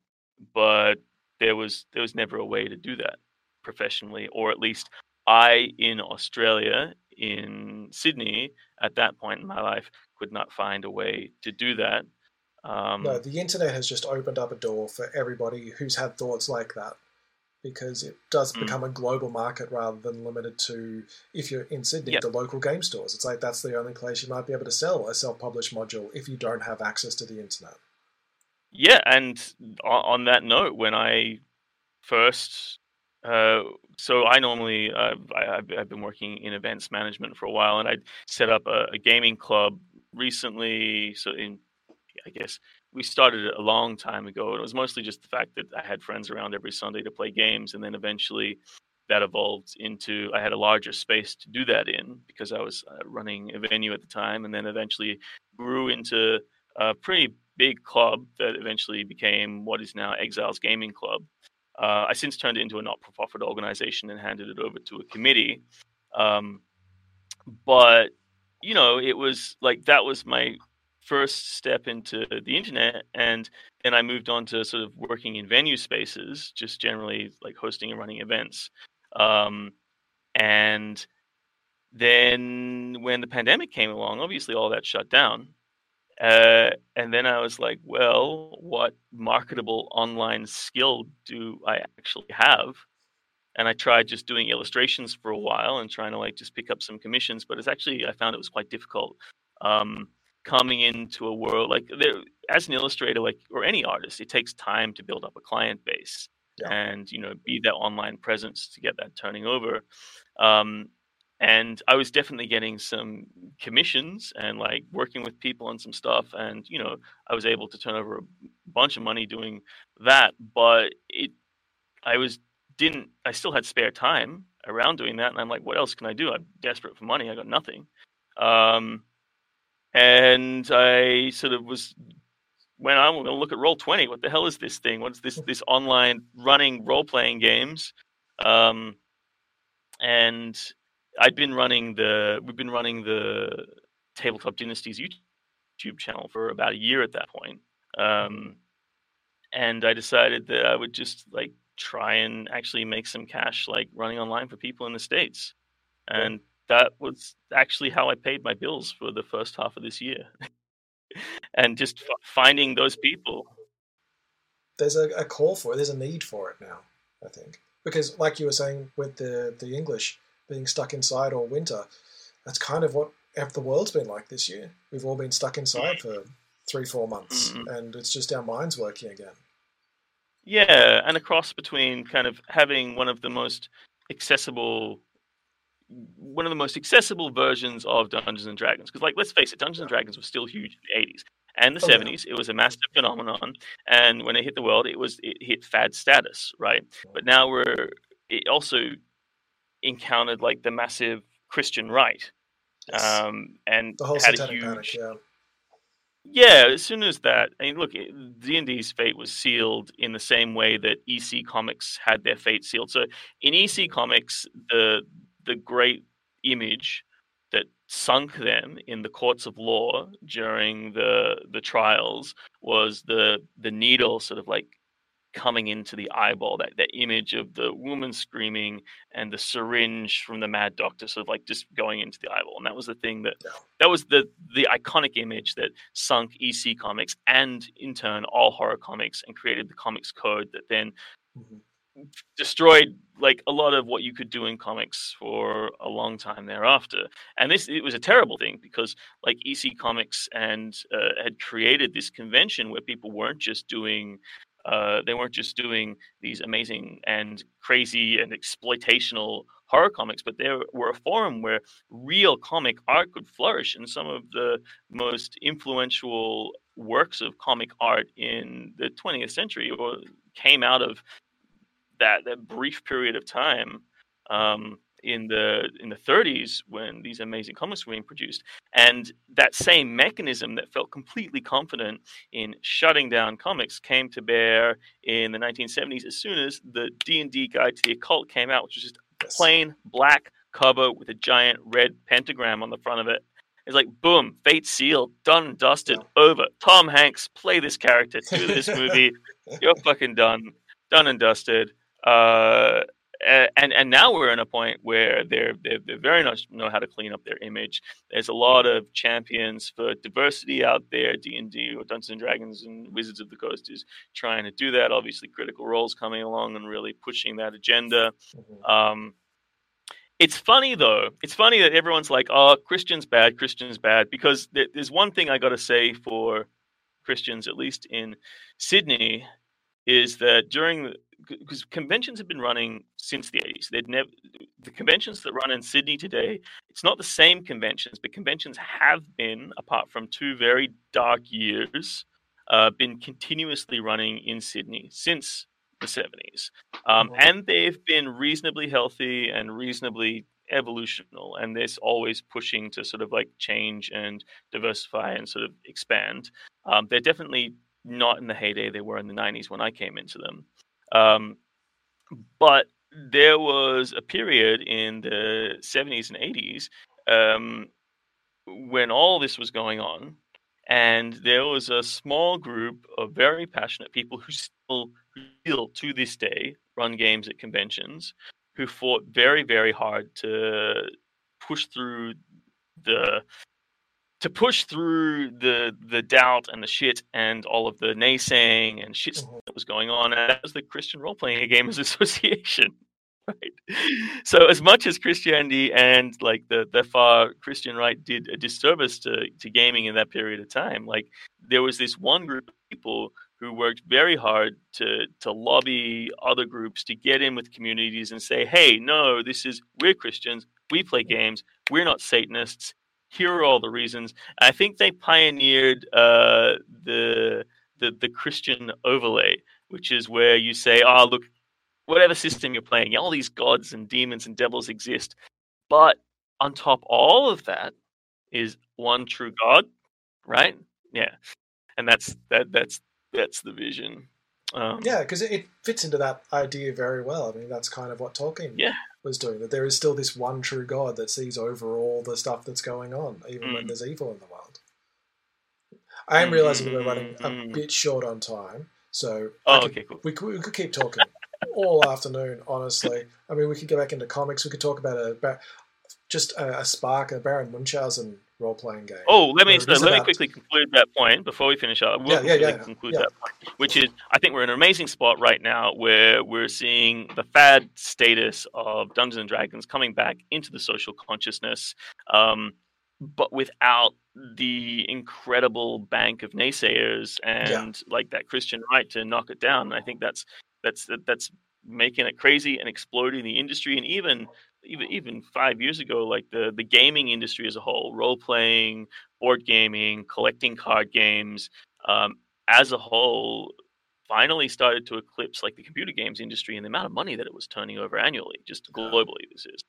[0.54, 0.96] but
[1.40, 3.18] there was there was never a way to do that
[3.64, 4.90] professionally, or at least
[5.28, 10.90] I in Australia in Sydney at that point in my life could not find a
[10.90, 12.04] way to do that.
[12.64, 16.48] Um, no, the internet has just opened up a door for everybody who's had thoughts
[16.48, 16.94] like that
[17.64, 18.62] because it does mm.
[18.62, 21.04] become a global market rather than limited to
[21.34, 22.22] if you're in Sydney, yep.
[22.22, 23.14] the local game stores.
[23.14, 26.10] It's like that's the only place you might be able to sell a self-published module
[26.14, 27.76] if you don't have access to the internet.
[28.72, 29.38] Yeah, and
[29.84, 31.40] on that note, when I
[32.02, 32.80] first,
[33.24, 33.64] uh,
[33.98, 37.88] so I normally uh, I, have been working in events management for a while, and
[37.88, 37.98] I
[38.28, 39.78] set up a, a gaming club
[40.14, 41.14] recently.
[41.16, 41.60] So in
[42.26, 42.60] I guess
[42.94, 44.50] we started it a long time ago.
[44.50, 47.12] and It was mostly just the fact that I had friends around every Sunday to
[47.12, 48.60] play games, and then eventually
[49.10, 52.84] that evolved into I had a larger space to do that in because I was
[52.90, 55.20] uh, running a venue at the time, and then eventually
[55.58, 56.40] grew into
[56.78, 61.24] a pretty big club that eventually became what is now Exiles Gaming Club.
[61.78, 65.04] Uh, I since turned it into a not-for-profit organization and handed it over to a
[65.06, 65.62] committee.
[66.16, 66.62] Um,
[67.66, 68.12] but
[68.62, 70.56] you know, it was like that was my
[71.12, 73.50] first step into the internet and
[73.84, 77.92] then i moved on to sort of working in venue spaces just generally like hosting
[77.92, 78.70] and running events.
[79.14, 79.74] Um,
[80.36, 81.06] and
[81.92, 85.50] then when the pandemic came along obviously all that shut down.
[86.22, 92.74] Uh, and then i was like well what marketable online skill do i actually have?
[93.58, 96.72] And i tried just doing illustrations for a while and trying to like just pick
[96.72, 99.18] up some commissions but it's actually i found it was quite difficult.
[99.60, 100.08] Um,
[100.44, 104.54] coming into a world like there as an illustrator like or any artist it takes
[104.54, 106.28] time to build up a client base
[106.60, 106.74] yeah.
[106.74, 109.82] and you know be that online presence to get that turning over.
[110.40, 110.90] Um,
[111.40, 113.26] and i was definitely getting some
[113.60, 116.96] commissions and like working with people on some stuff and you know
[117.28, 118.22] i was able to turn over a
[118.68, 119.60] bunch of money doing
[120.06, 121.32] that but it
[122.04, 122.38] i was
[122.78, 126.08] didn't i still had spare time around doing that and i'm like what else can
[126.08, 126.32] i do?
[126.32, 127.30] I'm desperate for money.
[127.30, 127.88] I got nothing.
[128.38, 129.04] Um,
[129.94, 131.96] and I sort of was
[132.78, 134.08] when I'm going to look at Roll Twenty.
[134.08, 135.02] What the hell is this thing?
[135.02, 137.94] What's this this online running role playing games?
[138.44, 138.96] Um,
[140.00, 140.60] and
[141.20, 143.66] I'd been running the we've been running the
[144.16, 147.60] Tabletop Dynasties YouTube channel for about a year at that point.
[147.98, 148.56] Um,
[149.54, 153.90] and I decided that I would just like try and actually make some cash like
[153.94, 155.54] running online for people in the states.
[156.08, 156.40] And
[156.70, 160.26] that was actually how I paid my bills for the first half of this year.
[161.56, 163.48] and just f- finding those people.
[164.78, 165.76] There's a, a call for it.
[165.76, 166.80] There's a need for it now,
[167.26, 167.62] I think.
[167.84, 171.86] Because, like you were saying with the, the English being stuck inside all winter,
[172.46, 173.12] that's kind of what
[173.54, 174.72] the world's been like this year.
[174.92, 176.24] We've all been stuck inside for
[176.70, 177.68] three, four months, mm-hmm.
[177.70, 179.34] and it's just our minds working again.
[180.44, 183.70] Yeah, and a cross between kind of having one of the most
[184.10, 185.00] accessible
[186.16, 188.90] one of the most accessible versions of Dungeons and Dragons.
[188.90, 191.24] Because, like, let's face it, Dungeons and Dragons was still huge in the '80s
[191.56, 192.26] and the oh, 70s.
[192.26, 192.34] Yeah.
[192.34, 193.54] It was a massive phenomenon,
[193.88, 196.84] and when it hit the world, it was it hit fad status, right?
[197.14, 197.90] But now we're
[198.30, 198.78] it also
[199.84, 202.32] encountered like the massive Christian right,
[202.94, 204.64] um, and the whole had a huge.
[204.64, 205.14] Panic, yeah.
[206.24, 210.14] Yeah, as soon as that, I mean, look, D and D's fate was sealed in
[210.14, 212.92] the same way that EC Comics had their fate sealed.
[212.92, 213.06] So
[213.42, 215.02] in EC Comics, the
[215.46, 216.04] the great
[216.44, 217.04] image
[217.52, 223.72] that sunk them in the courts of law during the the trials was the the
[223.72, 224.68] needle sort of like
[225.34, 228.82] coming into the eyeball that that image of the woman screaming
[229.14, 232.56] and the syringe from the mad doctor sort of like just going into the eyeball.
[232.58, 233.36] And that was the thing that
[233.80, 238.78] that was the the iconic image that sunk ec comics and in turn all horror
[238.78, 240.92] comics and created the comics code that then
[241.38, 241.58] mm-hmm
[242.38, 246.46] destroyed like a lot of what you could do in comics for a long time
[246.46, 247.08] thereafter.
[247.38, 251.94] And this it was a terrible thing because like EC Comics and uh, had created
[251.94, 254.20] this convention where people weren't just doing
[254.66, 260.60] uh, they weren't just doing these amazing and crazy and exploitational horror comics, but there
[260.74, 263.76] were a forum where real comic art could flourish.
[263.76, 264.60] And some of the
[264.92, 269.72] most influential works of comic art in the 20th century
[270.36, 271.02] came out of
[272.02, 273.82] that that brief period of time
[274.30, 278.44] um, in the in the 30s when these amazing comics were being produced,
[278.76, 284.78] and that same mechanism that felt completely confident in shutting down comics came to bear
[285.04, 288.50] in the 1970s as soon as the D and D Guide to the Occult came
[288.50, 292.78] out, which was just a plain black cover with a giant red pentagram on the
[292.78, 293.24] front of it.
[293.66, 296.24] It's like boom, fate sealed, done, dusted, yeah.
[296.24, 296.46] over.
[296.64, 299.12] Tom Hanks, play this character, do this movie.
[299.62, 300.52] You're fucking done,
[300.90, 301.72] done and dusted.
[302.04, 302.82] Uh,
[303.26, 306.80] and and now we're in a point where they're, they they very much know how
[306.80, 307.82] to clean up their image.
[308.10, 311.16] There's a lot of champions for diversity out there.
[311.18, 313.86] D and D or Dungeons and Dragons and Wizards of the Coast is
[314.16, 314.92] trying to do that.
[314.92, 318.12] Obviously, Critical Role's coming along and really pushing that agenda.
[318.36, 318.72] Mm-hmm.
[318.72, 319.14] Um,
[320.20, 321.10] it's funny though.
[321.22, 323.38] It's funny that everyone's like, "Oh, Christian's bad.
[323.38, 326.48] Christian's bad," because there's one thing I got to say for
[327.06, 328.16] Christians, at least in
[328.58, 329.26] Sydney,
[329.86, 330.94] is that during
[331.28, 333.70] because conventions have been running since the 80s.
[333.70, 334.10] They'd never
[334.64, 336.40] the conventions that run in Sydney today.
[336.70, 342.06] It's not the same conventions, but conventions have been, apart from two very dark years,
[342.50, 345.48] uh, been continuously running in Sydney since
[345.80, 346.52] the 70s,
[346.86, 347.16] um, mm-hmm.
[347.20, 353.12] and they've been reasonably healthy and reasonably evolutional and they're always pushing to sort of
[353.12, 356.30] like change and diversify and sort of expand
[356.66, 357.54] um, they're definitely
[357.86, 360.46] not in the heyday they were in the 90s when i came into them
[360.92, 361.38] um,
[362.40, 366.70] but there was a period in the 70s and 80s
[367.08, 367.68] um,
[368.46, 370.16] when all this was going on,
[370.68, 374.92] and there was a small group of very passionate people who still,
[375.42, 378.14] still to this day run games at conventions,
[378.56, 380.74] who fought very, very hard to
[381.46, 382.14] push through
[382.84, 383.22] the
[384.22, 388.96] to push through the the doubt and the shit and all of the naysaying and
[388.96, 389.38] shit mm-hmm.
[389.52, 390.14] That was going on.
[390.14, 392.74] And that was the Christian Role Playing Gamers Association.
[393.28, 393.52] Right.
[394.24, 398.98] So as much as Christianity and like the, the far Christian right did a disservice
[399.00, 401.08] to, to gaming in that period of time, like
[401.48, 406.46] there was this one group of people who worked very hard to to lobby other
[406.46, 410.84] groups to get in with communities and say, hey, no, this is we're Christians, we
[410.84, 412.74] play games, we're not Satanists,
[413.12, 414.14] here are all the reasons.
[414.40, 417.46] I think they pioneered uh, the,
[417.82, 421.24] the the Christian overlay, which is where you say, "Oh, look,
[421.86, 425.16] whatever system you're playing, all these gods and demons and devils exist,
[425.70, 425.98] but
[426.40, 427.74] on top of all of that
[428.32, 429.66] is one true God,
[430.26, 430.58] right?
[430.94, 431.12] Yeah,
[431.78, 434.08] and that's that that's that's the vision.
[434.54, 437.32] Um, yeah, because it fits into that idea very well.
[437.34, 438.74] I mean, that's kind of what Tolkien yeah.
[439.04, 439.40] was doing.
[439.40, 442.62] That there is still this one true God that sees over all the stuff that's
[442.62, 443.54] going on, even mm.
[443.54, 444.60] when there's evil in the world.
[446.12, 447.54] I am mm, realizing mm, we're running a mm.
[447.54, 450.00] bit short on time, so oh, could, okay, cool.
[450.04, 451.04] we, could, we could keep talking
[451.56, 452.42] all afternoon.
[452.48, 454.44] Honestly, I mean, we could go back into comics.
[454.44, 455.40] We could talk about a
[456.10, 458.98] just a, a spark, a Baron Munchausen role playing game.
[459.08, 462.02] Oh, let me so, let me quickly conclude that point before we finish up.
[462.04, 463.02] We'll yeah, yeah, yeah, conclude yeah.
[463.02, 466.50] that point, which is I think we're in an amazing spot right now where we're
[466.50, 471.76] seeing the fad status of Dungeons and Dragons coming back into the social consciousness,
[472.12, 472.54] um,
[473.02, 473.94] but without
[474.36, 477.94] the incredible bank of naysayers and yeah.
[477.94, 479.68] like that Christian right to knock it down.
[479.68, 480.26] And I think that's
[480.64, 481.32] that's that's
[481.66, 484.28] making it crazy and exploding the industry and even
[484.64, 488.86] even even five years ago, like the the gaming industry as a whole, role playing,
[489.20, 491.50] board gaming, collecting card games,
[491.88, 492.16] um,
[492.48, 493.54] as a whole,
[494.08, 497.26] finally started to eclipse like the computer games industry and the amount of money that
[497.26, 499.26] it was turning over annually, just globally.
[499.32, 499.62] This is.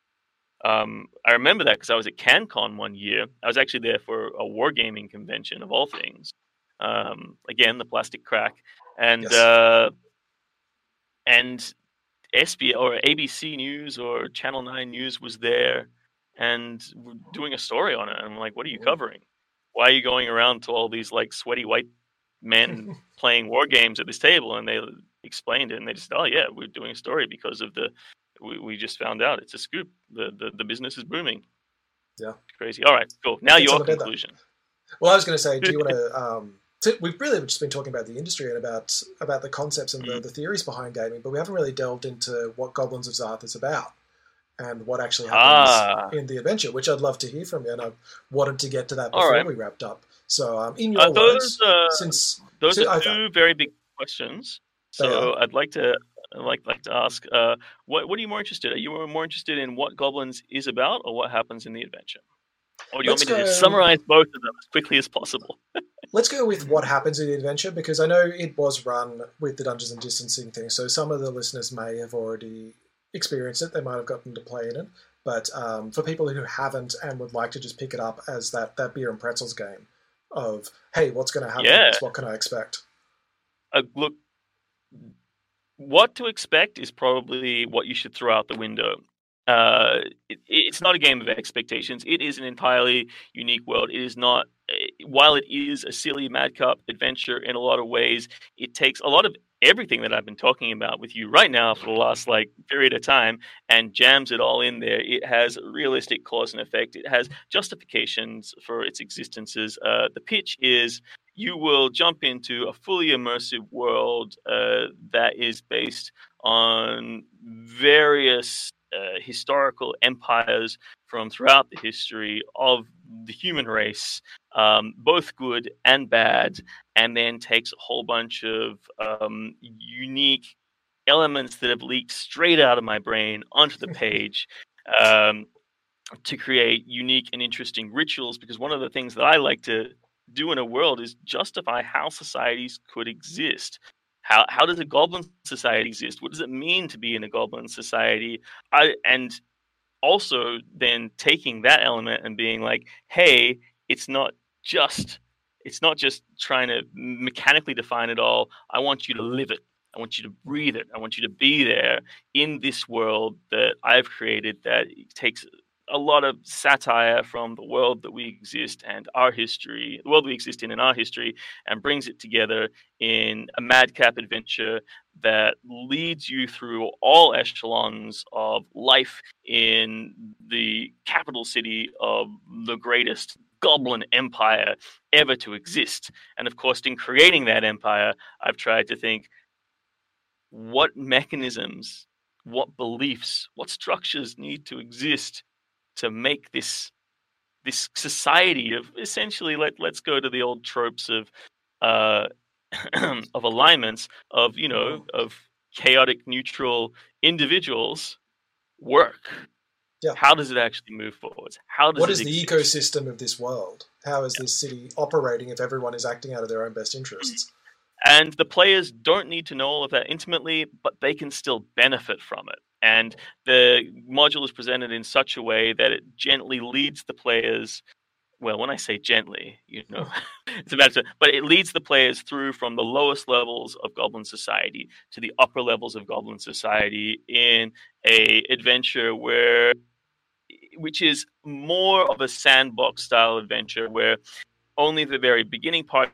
[0.65, 3.27] Um, I remember that because I was at CanCon one year.
[3.43, 6.33] I was actually there for a wargaming convention of all things.
[6.81, 8.55] Um, again, the plastic crack,
[8.99, 9.33] and yes.
[9.33, 9.91] uh,
[11.27, 11.75] and
[12.35, 15.89] SB or ABC News or Channel Nine News was there
[16.39, 16.83] and
[17.33, 18.17] doing a story on it.
[18.17, 19.21] And I'm like, what are you covering?
[19.73, 21.87] Why are you going around to all these like sweaty white
[22.43, 24.57] men playing war games at this table?
[24.57, 24.81] And they
[25.25, 27.89] explained it, and they just, oh yeah, we're doing a story because of the.
[28.43, 29.88] We, we just found out it's a scoop.
[30.11, 31.43] The, the the business is booming.
[32.18, 32.84] Yeah, crazy.
[32.84, 33.38] All right, cool.
[33.43, 34.30] Now your conclusion.
[35.01, 37.61] Well, I was going to say, do you want to um, so we've really just
[37.61, 40.22] been talking about the industry and about about the concepts and the, mm.
[40.22, 43.55] the, theories behind gaming, but we haven't really delved into what Goblins of Zarth is
[43.55, 43.93] about
[44.59, 46.09] and what actually happens ah.
[46.11, 47.72] in the adventure, which I'd love to hear from you.
[47.72, 47.93] And I
[48.32, 49.47] wanted to get to that before right.
[49.47, 50.05] we wrapped up.
[50.26, 53.70] So, um, in your uh, those, words, uh, since those so, are two very big
[53.97, 55.95] questions, so I'd like to
[56.37, 57.57] like like to ask, uh,
[57.87, 58.72] what what are you more interested?
[58.72, 58.78] In?
[58.78, 62.20] Are you more interested in what Goblins is about, or what happens in the adventure?
[62.93, 65.59] Or do you Let's want me to summarize both of them as quickly as possible?
[66.12, 69.57] Let's go with what happens in the adventure because I know it was run with
[69.57, 72.74] the Dungeons and Distancing thing, so some of the listeners may have already
[73.14, 73.72] experienced it.
[73.72, 74.89] They might have gotten to play in it,
[75.24, 78.51] but um, for people who haven't and would like to just pick it up as
[78.51, 79.87] that that beer and pretzels game
[80.30, 81.66] of hey, what's going to happen?
[81.66, 81.93] Yeah.
[82.01, 82.83] What can I expect?
[83.72, 84.14] Uh, look,
[85.89, 88.97] what to expect is probably what you should throw out the window.
[89.47, 92.05] Uh, it, it's not a game of expectations.
[92.07, 93.91] It is an entirely unique world.
[93.91, 97.89] It is not, eh, while it is a silly madcap adventure in a lot of
[97.89, 101.51] ways, it takes a lot of everything that I've been talking about with you right
[101.51, 105.01] now for the last like period of time and jams it all in there.
[105.01, 106.97] It has realistic cause and effect.
[106.97, 109.78] It has justifications for its existences.
[109.85, 111.01] Uh, the pitch is
[111.43, 116.12] you will jump into a fully immersive world uh, that is based
[116.45, 122.86] on various uh, historical empires from throughout the history of
[123.24, 124.22] the human race,
[124.55, 126.59] um, both good and bad,
[126.95, 130.47] and then takes a whole bunch of um, unique
[131.09, 134.47] elements that have leaked straight out of my brain onto the page.
[135.01, 135.47] Um,
[136.24, 139.93] to create unique and interesting rituals, because one of the things that I like to
[140.33, 143.16] do in a world is justify how societies could mm-hmm.
[143.16, 143.79] exist.
[144.23, 146.23] How how does a goblin society exist?
[146.23, 148.41] What does it mean to be in a goblin society?
[148.73, 149.33] I, and
[150.01, 153.59] also then taking that element and being like, hey,
[153.89, 155.18] it's not just
[155.64, 158.51] it's not just trying to mechanically define it all.
[158.70, 159.61] I want you to live it.
[159.95, 160.89] I want you to breathe it.
[160.95, 162.01] I want you to be there
[162.35, 165.45] in this world that I've created that takes
[165.89, 170.26] a lot of satire from the world that we exist and our history, the world
[170.26, 171.35] we exist in and our history,
[171.66, 172.68] and brings it together
[173.01, 174.80] in a madcap adventure
[175.22, 180.14] that leads you through all echelons of life in
[180.49, 182.28] the capital city of
[182.66, 184.74] the greatest goblin empire
[185.12, 186.11] ever to exist.
[186.37, 189.28] And of course, in creating that empire, I've tried to think
[190.51, 192.07] what mechanisms,
[192.45, 195.45] what beliefs, what structures need to exist
[195.97, 196.90] to make this
[197.64, 201.30] this society of essentially let let's go to the old tropes of
[201.80, 202.26] uh,
[203.34, 205.20] of alignments of you know mm-hmm.
[205.20, 205.34] of
[205.74, 208.18] chaotic neutral individuals
[208.78, 209.30] work.
[210.03, 210.14] Yeah.
[210.16, 211.57] How does it actually move forward?
[211.68, 213.86] How does what is the ecosystem of this world?
[214.05, 214.43] How is yeah.
[214.43, 217.53] this city operating if everyone is acting out of their own best interests?
[218.05, 221.67] And the players don't need to know all of that intimately, but they can still
[221.77, 222.59] benefit from it.
[222.83, 223.15] And
[223.47, 227.83] the module is presented in such a way that it gently leads the players.
[228.41, 230.23] Well, when I say gently, you know, mm.
[230.59, 234.25] it's about to, but it leads the players through from the lowest levels of Goblin
[234.25, 237.71] Society to the upper levels of Goblin Society in
[238.05, 239.75] a adventure where,
[240.77, 244.17] which is more of a sandbox style adventure where
[244.77, 246.11] only the very beginning part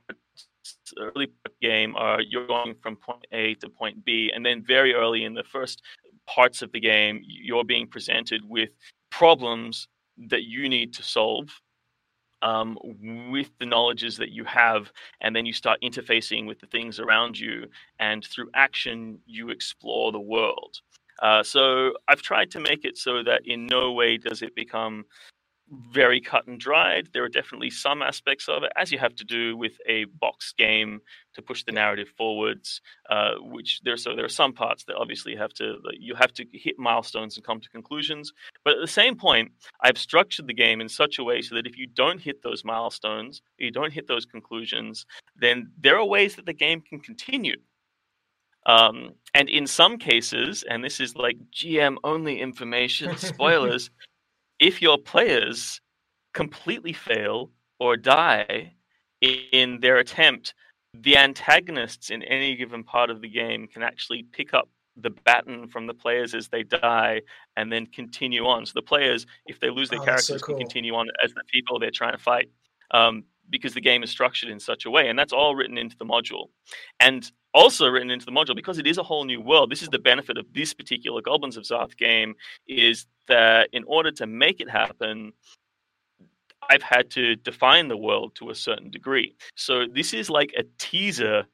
[0.99, 5.24] early game are you're going from point A to point B, and then very early
[5.24, 5.82] in the first
[6.26, 8.70] parts of the game, you're being presented with
[9.11, 9.89] problems
[10.28, 11.49] that you need to solve
[12.43, 12.78] um,
[13.30, 17.39] with the knowledges that you have, and then you start interfacing with the things around
[17.39, 17.66] you,
[17.99, 20.76] and through action, you explore the world.
[21.20, 25.05] Uh, so I've tried to make it so that in no way does it become
[25.70, 27.08] very cut and dried.
[27.12, 30.52] There are definitely some aspects of it, as you have to do with a box
[30.56, 31.00] game
[31.34, 32.80] to push the narrative forwards.
[33.10, 36.46] Uh, which there, so there are some parts that obviously have to you have to
[36.52, 38.32] hit milestones and come to conclusions.
[38.64, 41.66] But at the same point, I've structured the game in such a way so that
[41.66, 45.06] if you don't hit those milestones, you don't hit those conclusions,
[45.36, 47.56] then there are ways that the game can continue.
[48.66, 53.90] Um, and in some cases, and this is like GM only information, spoilers,
[54.59, 55.80] if your players
[56.34, 58.72] completely fail or die
[59.20, 60.54] in their attempt,
[60.94, 65.68] the antagonists in any given part of the game can actually pick up the baton
[65.68, 67.22] from the players as they die
[67.56, 68.66] and then continue on.
[68.66, 70.56] So the players, if they lose their oh, characters, so cool.
[70.56, 72.50] can continue on as the people they're trying to fight.
[72.90, 75.96] Um, because the game is structured in such a way, and that's all written into
[75.96, 76.49] the module.
[77.01, 79.70] And also written into the module because it is a whole new world.
[79.70, 82.34] This is the benefit of this particular Goblins of Xath game
[82.66, 85.32] is that in order to make it happen,
[86.70, 89.34] I've had to define the world to a certain degree.
[89.55, 91.46] So this is like a teaser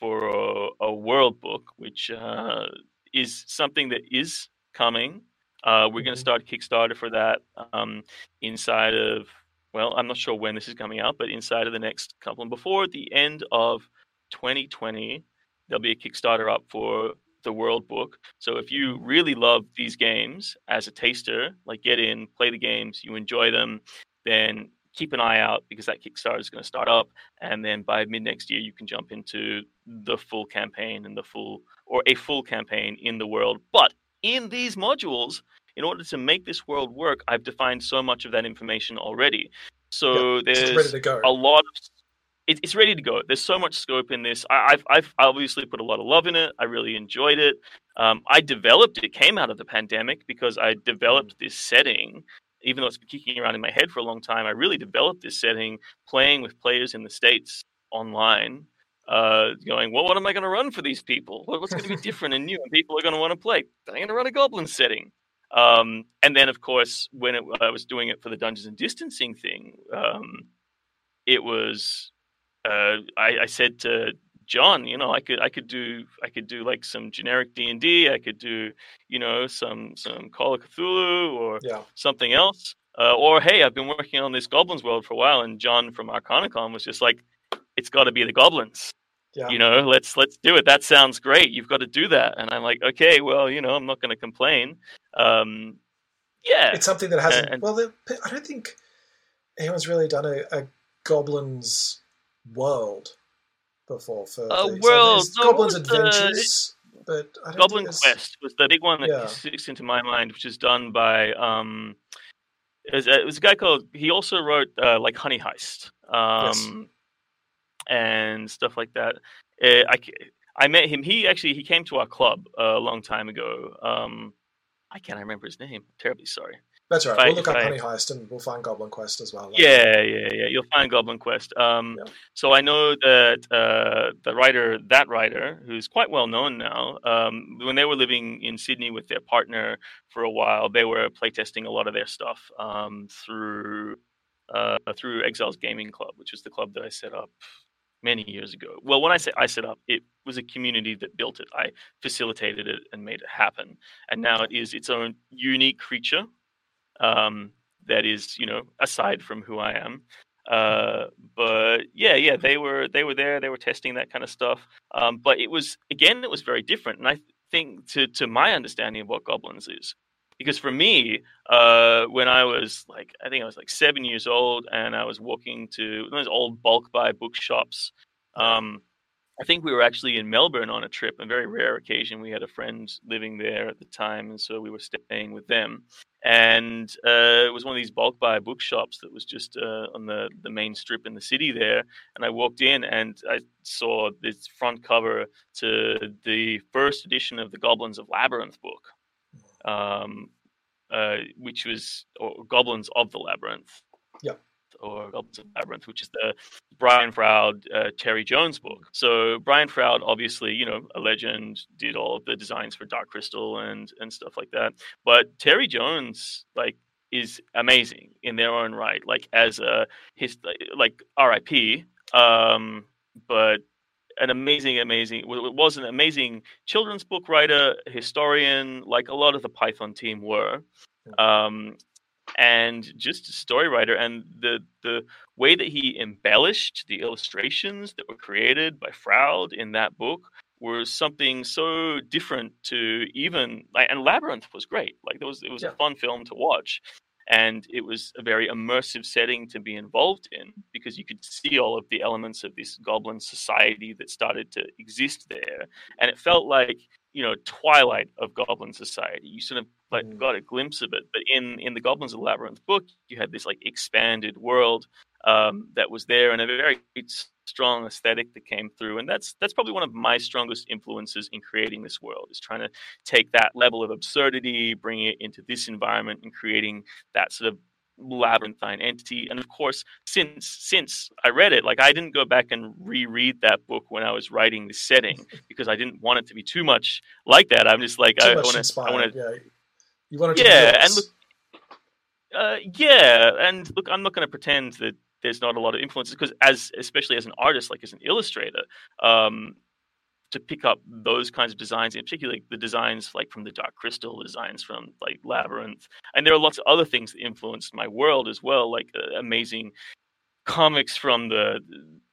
[0.00, 2.66] for a, a world book, which uh,
[3.12, 5.22] is something that is coming.
[5.64, 6.20] Uh, we're going to mm-hmm.
[6.20, 7.40] start Kickstarter for that
[7.72, 8.02] um,
[8.42, 9.26] inside of
[9.72, 12.42] well, I'm not sure when this is coming out, but inside of the next couple
[12.42, 13.82] and before the end of
[14.30, 15.24] 2020,
[15.68, 17.12] there'll be a Kickstarter up for
[17.44, 18.18] the World Book.
[18.38, 22.58] So if you really love these games as a taster, like get in, play the
[22.58, 23.80] games, you enjoy them,
[24.24, 27.08] then keep an eye out because that Kickstarter is going to start up,
[27.40, 31.22] and then by mid next year you can jump into the full campaign and the
[31.22, 33.60] full or a full campaign in the world.
[33.72, 35.42] But in these modules,
[35.78, 39.50] in order to make this world work, I've defined so much of that information already.
[39.90, 41.90] So yep, there's a lot of
[42.48, 43.22] it, it's ready to go.
[43.26, 44.44] There's so much scope in this.
[44.50, 46.50] I, have I've obviously put a lot of love in it.
[46.58, 47.56] I really enjoyed it.
[47.96, 49.12] Um, I developed it.
[49.12, 52.24] Came out of the pandemic because I developed this setting.
[52.62, 54.78] Even though it's been kicking around in my head for a long time, I really
[54.78, 57.62] developed this setting playing with players in the states
[57.92, 58.64] online.
[59.06, 61.44] Uh, going, well, what am I going to run for these people?
[61.46, 62.58] What's going to be different and new?
[62.62, 63.62] And people are going to want to play.
[63.88, 65.12] I'm going to run a goblin setting.
[65.50, 68.76] Um, and then, of course, when it, I was doing it for the Dungeons and
[68.76, 70.48] Distancing thing, um,
[71.26, 72.12] it was
[72.66, 74.12] uh, I, I, said to
[74.46, 77.70] John, you know, I could I could do I could do like some generic D
[77.70, 78.10] and D.
[78.10, 78.72] I could do
[79.08, 81.82] you know some some Call of Cthulhu or yeah.
[81.94, 82.74] something else.
[82.98, 85.92] Uh, or hey, I've been working on this Goblins world for a while, and John
[85.92, 87.22] from Arcanicon was just like,
[87.76, 88.90] it's got to be the Goblins.
[89.34, 89.48] Yeah.
[89.50, 90.64] You know, let's let's do it.
[90.64, 91.50] That sounds great.
[91.50, 92.34] You've got to do that.
[92.38, 94.76] And I'm like, okay, well, you know, I'm not going to complain.
[95.14, 95.76] Um,
[96.44, 97.50] yeah, it's something that hasn't.
[97.50, 97.78] And, well,
[98.24, 98.74] I don't think
[99.58, 100.66] anyone's really done a, a
[101.04, 102.00] goblins
[102.54, 103.10] world
[103.86, 106.74] before for a world so goblins adventures.
[107.06, 109.26] The, but Goblin Quest was the big one that yeah.
[109.26, 111.96] sticks into my mind, which is done by um,
[112.84, 113.84] it was, it was a guy called.
[113.92, 115.90] He also wrote uh, like Honey Heist.
[116.12, 116.70] Um, yes
[117.88, 119.16] and stuff like that.
[119.62, 119.96] Uh, I,
[120.56, 121.02] I met him.
[121.02, 123.74] He actually he came to our club a long time ago.
[123.82, 124.32] Um,
[124.90, 125.84] I can't remember his name.
[125.98, 126.58] terribly sorry.
[126.90, 127.18] That's right.
[127.18, 129.50] If we'll look up I, Honey Heist and we'll find Goblin Quest as well.
[129.52, 130.46] Yeah, yeah, yeah.
[130.48, 131.54] You'll find Goblin Quest.
[131.58, 132.10] Um, yeah.
[132.32, 137.58] So I know that uh, the writer, that writer, who's quite well known now, um,
[137.62, 139.78] when they were living in Sydney with their partner
[140.08, 143.96] for a while, they were playtesting a lot of their stuff um, through
[144.54, 147.30] uh, through Exiles Gaming Club, which was the club that I set up
[148.02, 148.78] many years ago.
[148.82, 151.48] Well, when I say I set up, it was a community that built it.
[151.52, 151.70] I
[152.02, 153.76] facilitated it and made it happen.
[154.10, 156.24] And now it is its own unique creature
[157.00, 157.50] um,
[157.86, 160.02] that is, you know, aside from who I am.
[160.50, 163.40] Uh, but yeah, yeah, they were they were there.
[163.40, 164.66] They were testing that kind of stuff.
[164.94, 166.98] Um, but it was again, it was very different.
[167.00, 167.18] And I
[167.50, 169.94] think to to my understanding of what goblins is,
[170.38, 174.26] because for me, uh, when I was like, I think I was like seven years
[174.26, 177.92] old, and I was walking to one of those old bulk buy bookshops.
[178.36, 178.82] Um,
[179.40, 182.20] I think we were actually in Melbourne on a trip, a very rare occasion.
[182.20, 185.46] We had a friend living there at the time, and so we were staying with
[185.46, 185.84] them.
[186.24, 190.06] And uh, it was one of these bulk buy bookshops that was just uh, on
[190.06, 191.84] the, the main strip in the city there.
[192.16, 195.26] And I walked in and I saw this front cover
[195.58, 198.82] to the first edition of the Goblins of Labyrinth book
[199.68, 200.30] um,
[200.90, 202.06] uh, which was
[202.48, 203.82] Goblins of the Labyrinth.
[204.22, 204.34] Yeah.
[204.80, 206.34] Or Goblins of Labyrinth, which is the
[206.78, 208.86] Brian Froud, uh, Terry Jones book.
[208.92, 213.08] So Brian Froud, obviously, you know, a legend, did all of the designs for Dark
[213.08, 214.74] Crystal and and stuff like that.
[215.04, 216.76] But Terry Jones, like,
[217.10, 219.02] is amazing in their own right.
[219.06, 220.38] Like as a his
[220.76, 221.84] like R.I.P.
[222.12, 222.84] Um,
[223.26, 223.58] but
[224.20, 229.42] an amazing, amazing, it was an amazing children's book writer, historian, like a lot of
[229.42, 230.62] the Python team were.
[231.18, 231.76] Um,
[232.36, 235.04] and just a story writer and the the
[235.36, 240.92] way that he embellished the illustrations that were created by Froud in that book was
[240.92, 244.96] something so different to even like and Labyrinth was great.
[245.04, 245.70] Like there was it was yeah.
[245.70, 246.82] a fun film to watch
[247.28, 251.58] and it was a very immersive setting to be involved in because you could see
[251.58, 255.66] all of the elements of this goblin society that started to exist there.
[256.00, 256.80] And it felt like
[257.12, 259.28] you know twilight of goblin society.
[259.28, 260.18] You sort of like mm.
[260.18, 261.04] got a glimpse of it.
[261.12, 264.86] But in in the goblins of the labyrinth book you had this like expanded world
[265.24, 266.80] um, that was there and a very
[267.48, 271.40] strong aesthetic that came through and that's that's probably one of my strongest influences in
[271.40, 272.68] creating this world is trying to
[273.04, 276.82] take that level of absurdity bringing it into this environment and creating
[277.14, 277.58] that sort of
[277.98, 279.26] labyrinthine entity.
[279.28, 283.40] And of course since since i read it like i didn't go back and reread
[283.40, 285.18] that book when i was writing the setting
[285.48, 287.68] because i didn't want it to be too much like that.
[287.68, 289.30] I'm just like too i want to i want to yeah.
[290.10, 291.04] You want to yeah and look
[292.34, 295.80] uh, yeah and look i'm not going to pretend that there's not a lot of
[295.80, 298.62] influences because as especially as an artist like as an illustrator
[299.02, 299.54] um,
[300.30, 303.74] to pick up those kinds of designs in particular the designs like from the dark
[303.74, 307.88] crystal designs from like labyrinth and there are lots of other things that influenced my
[307.88, 309.72] world as well like uh, amazing
[310.44, 311.60] comics from the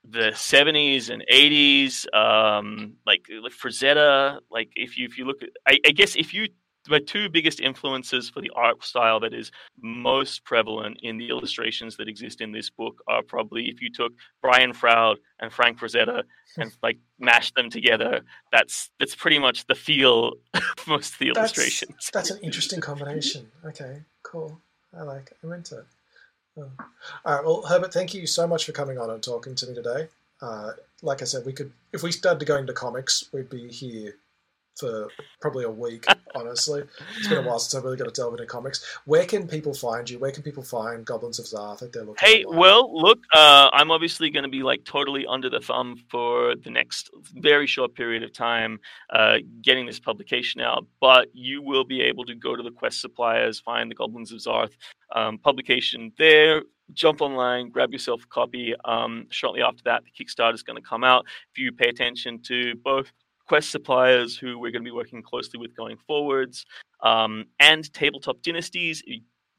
[0.08, 5.50] the 70s and 80s um like like Frazetta like if you if you look at
[5.68, 6.48] I, I guess if you
[6.90, 11.98] my two biggest influences for the art style that is most prevalent in the illustrations
[11.98, 16.24] that exist in this book are probably if you took Brian Froud and Frank Frazetta
[16.58, 18.22] and like mashed them together,
[18.52, 22.10] that's that's pretty much the feel of most of the that's, illustrations.
[22.14, 23.52] That's an interesting combination.
[23.66, 24.60] Okay, cool.
[24.98, 25.38] I like it.
[25.44, 25.86] I'm into it.
[26.58, 26.72] Oh.
[27.26, 29.76] All right, well, Herbert, thank you so much for coming on and talking to me
[29.76, 30.08] today.
[30.42, 30.72] Uh,
[31.02, 34.16] like I said, we could, if we started going to comics, we'd be here
[34.78, 35.08] for
[35.42, 36.06] probably a week,
[36.36, 36.84] honestly.
[37.18, 38.84] It's been a while since I've really got to delve into comics.
[39.06, 40.20] Where can people find you?
[40.20, 42.28] Where can people find Goblins of Zarth if they're looking?
[42.28, 46.56] Hey, well, look, uh, I'm obviously going to be like totally under the thumb for
[46.56, 51.86] the next very short period of time uh, getting this publication out, but you will
[51.86, 54.72] be able to go to the Quest suppliers, find the Goblins of Zarth
[55.16, 56.64] um, publication there,
[56.94, 58.74] jump online, grab yourself a copy.
[58.84, 61.26] Um, shortly after that, the Kickstarter is going to come out.
[61.52, 63.12] If you pay attention to both
[63.48, 66.66] Quest suppliers who we're going to be working closely with going forwards,
[67.04, 69.04] um, and tabletop dynasties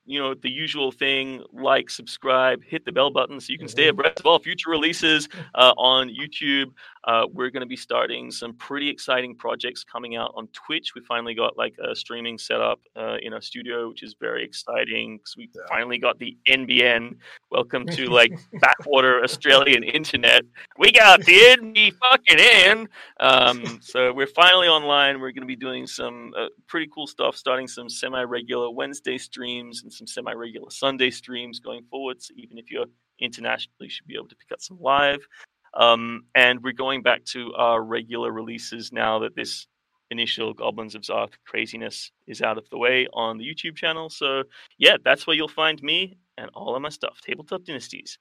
[0.06, 3.82] you know the usual thing like subscribe hit the bell button so you can stay
[3.82, 4.00] mm-hmm.
[4.00, 6.72] abreast of all future releases uh, on youtube.
[7.04, 10.92] Uh, we're going to be starting some pretty exciting projects coming out on twitch.
[10.96, 15.18] We finally got like a streaming setup uh, in our studio which is very exciting
[15.18, 17.16] because we finally got the nbn
[17.50, 20.42] welcome to like backwater australian internet.
[20.78, 22.88] We got the nb fucking in.
[23.18, 25.20] Um, so we're finally online.
[25.20, 29.82] We're going to be doing some uh, pretty cool stuff starting some semi-regular wednesday streams
[29.82, 32.22] and some semi regular Sunday streams going forward.
[32.22, 32.86] So even if you're
[33.20, 35.20] internationally, you should be able to pick up some live.
[35.74, 39.66] Um, and we're going back to our regular releases now that this
[40.10, 44.08] initial Goblins of Zarth craziness is out of the way on the YouTube channel.
[44.08, 44.44] So
[44.78, 47.20] yeah, that's where you'll find me and all of my stuff.
[47.20, 48.18] Tabletop Dynasties.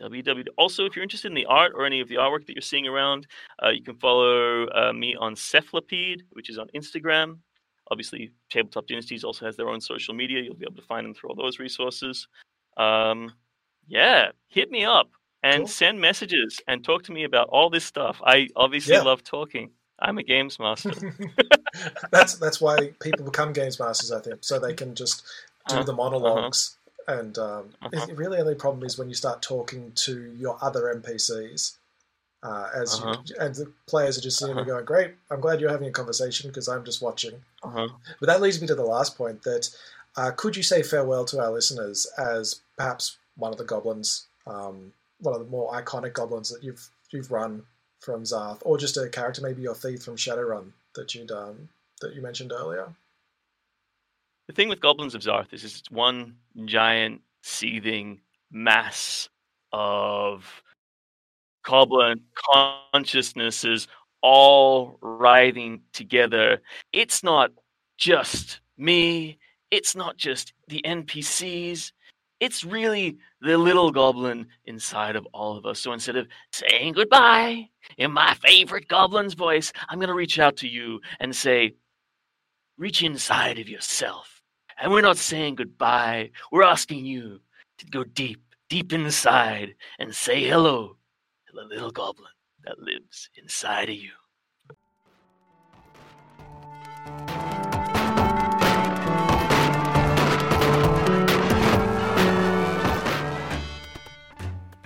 [0.00, 0.44] www.
[0.56, 2.86] Also, if you're interested in the art or any of the artwork that you're seeing
[2.86, 3.26] around,
[3.64, 7.38] uh, you can follow uh, me on Cephalopede, which is on Instagram.
[7.90, 10.42] Obviously, Tabletop Dynasties also has their own social media.
[10.42, 12.28] You'll be able to find them through all those resources.
[12.76, 13.32] Um,
[13.86, 15.10] yeah, hit me up
[15.42, 15.68] and cool.
[15.68, 18.20] send messages and talk to me about all this stuff.
[18.24, 19.02] I obviously yeah.
[19.02, 19.70] love talking.
[19.98, 20.92] I'm a games master.
[22.10, 25.24] that's that's why people become games masters, I think, so they can just
[25.68, 26.76] do uh, the monologs uh-huh.
[27.08, 28.06] And um, uh-huh.
[28.14, 31.76] really, only problem is when you start talking to your other NPCs
[32.42, 33.16] uh, as uh-huh.
[33.24, 34.64] you, and the players are just sitting uh-huh.
[34.64, 37.88] there going, "Great, I'm glad you're having a conversation because I'm just watching." Uh-huh.
[38.20, 39.68] But that leads me to the last point: that
[40.16, 44.92] uh, could you say farewell to our listeners as perhaps one of the goblins, um,
[45.20, 47.62] one of the more iconic goblins that you've you've run
[48.00, 51.68] from Zarth, or just a character, maybe your thief from Shadowrun that you'd um,
[52.00, 52.88] that you mentioned earlier.
[54.46, 59.28] The thing with Goblins of Zarth is it's one giant seething mass
[59.72, 60.62] of
[61.66, 62.20] goblin
[62.92, 63.88] consciousnesses
[64.22, 66.62] all writhing together.
[66.92, 67.50] It's not
[67.98, 69.38] just me,
[69.70, 71.92] it's not just the NPCs,
[72.40, 75.80] it's really the little goblin inside of all of us.
[75.80, 77.68] So instead of saying goodbye
[77.98, 81.74] in my favorite goblin's voice, I'm going to reach out to you and say,
[82.78, 84.42] reach inside of yourself.
[84.78, 87.40] And we're not saying goodbye, we're asking you
[87.78, 90.96] to go deep, deep inside and say hello
[91.56, 92.28] the little goblin
[92.64, 94.10] that lives inside of you.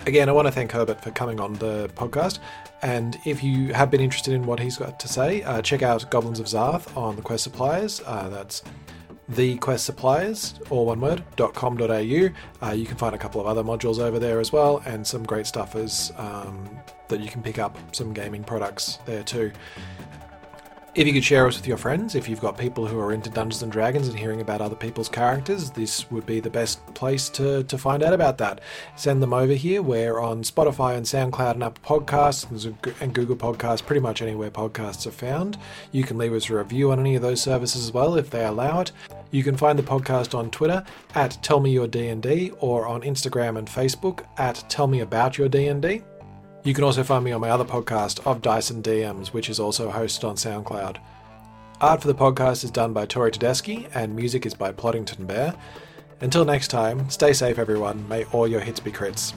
[0.07, 2.39] Again, I want to thank Herbert for coming on the podcast.
[2.81, 6.09] And if you have been interested in what he's got to say, uh, check out
[6.09, 8.01] Goblins of Zarth on the Quest Suppliers.
[8.05, 8.63] Uh, that's
[9.31, 11.85] the Quest Suppliers, all one word, .com.au.
[11.87, 15.23] Uh, you can find a couple of other modules over there as well, and some
[15.23, 16.69] great stuff as um,
[17.07, 19.51] that you can pick up some gaming products there too.
[20.93, 23.29] If you could share us with your friends, if you've got people who are into
[23.29, 27.29] Dungeons and Dragons and hearing about other people's characters, this would be the best place
[27.29, 28.59] to, to find out about that.
[28.97, 29.81] Send them over here.
[29.81, 35.07] We're on Spotify and SoundCloud and Apple Podcasts and Google Podcasts, pretty much anywhere podcasts
[35.07, 35.57] are found.
[35.93, 38.43] You can leave us a review on any of those services as well if they
[38.43, 38.91] allow it.
[39.31, 40.83] You can find the podcast on Twitter
[41.15, 45.47] at Tell Me Your D&D or on Instagram and Facebook at Tell Me About Your
[45.47, 46.03] D&D.
[46.63, 49.59] You can also find me on my other podcast, Of Dice and DMs, which is
[49.59, 50.97] also hosted on SoundCloud.
[51.81, 55.55] Art for the podcast is done by Tori Tedeschi, and music is by Ploddington Bear.
[56.19, 58.07] Until next time, stay safe, everyone.
[58.07, 59.33] May all your hits be crits.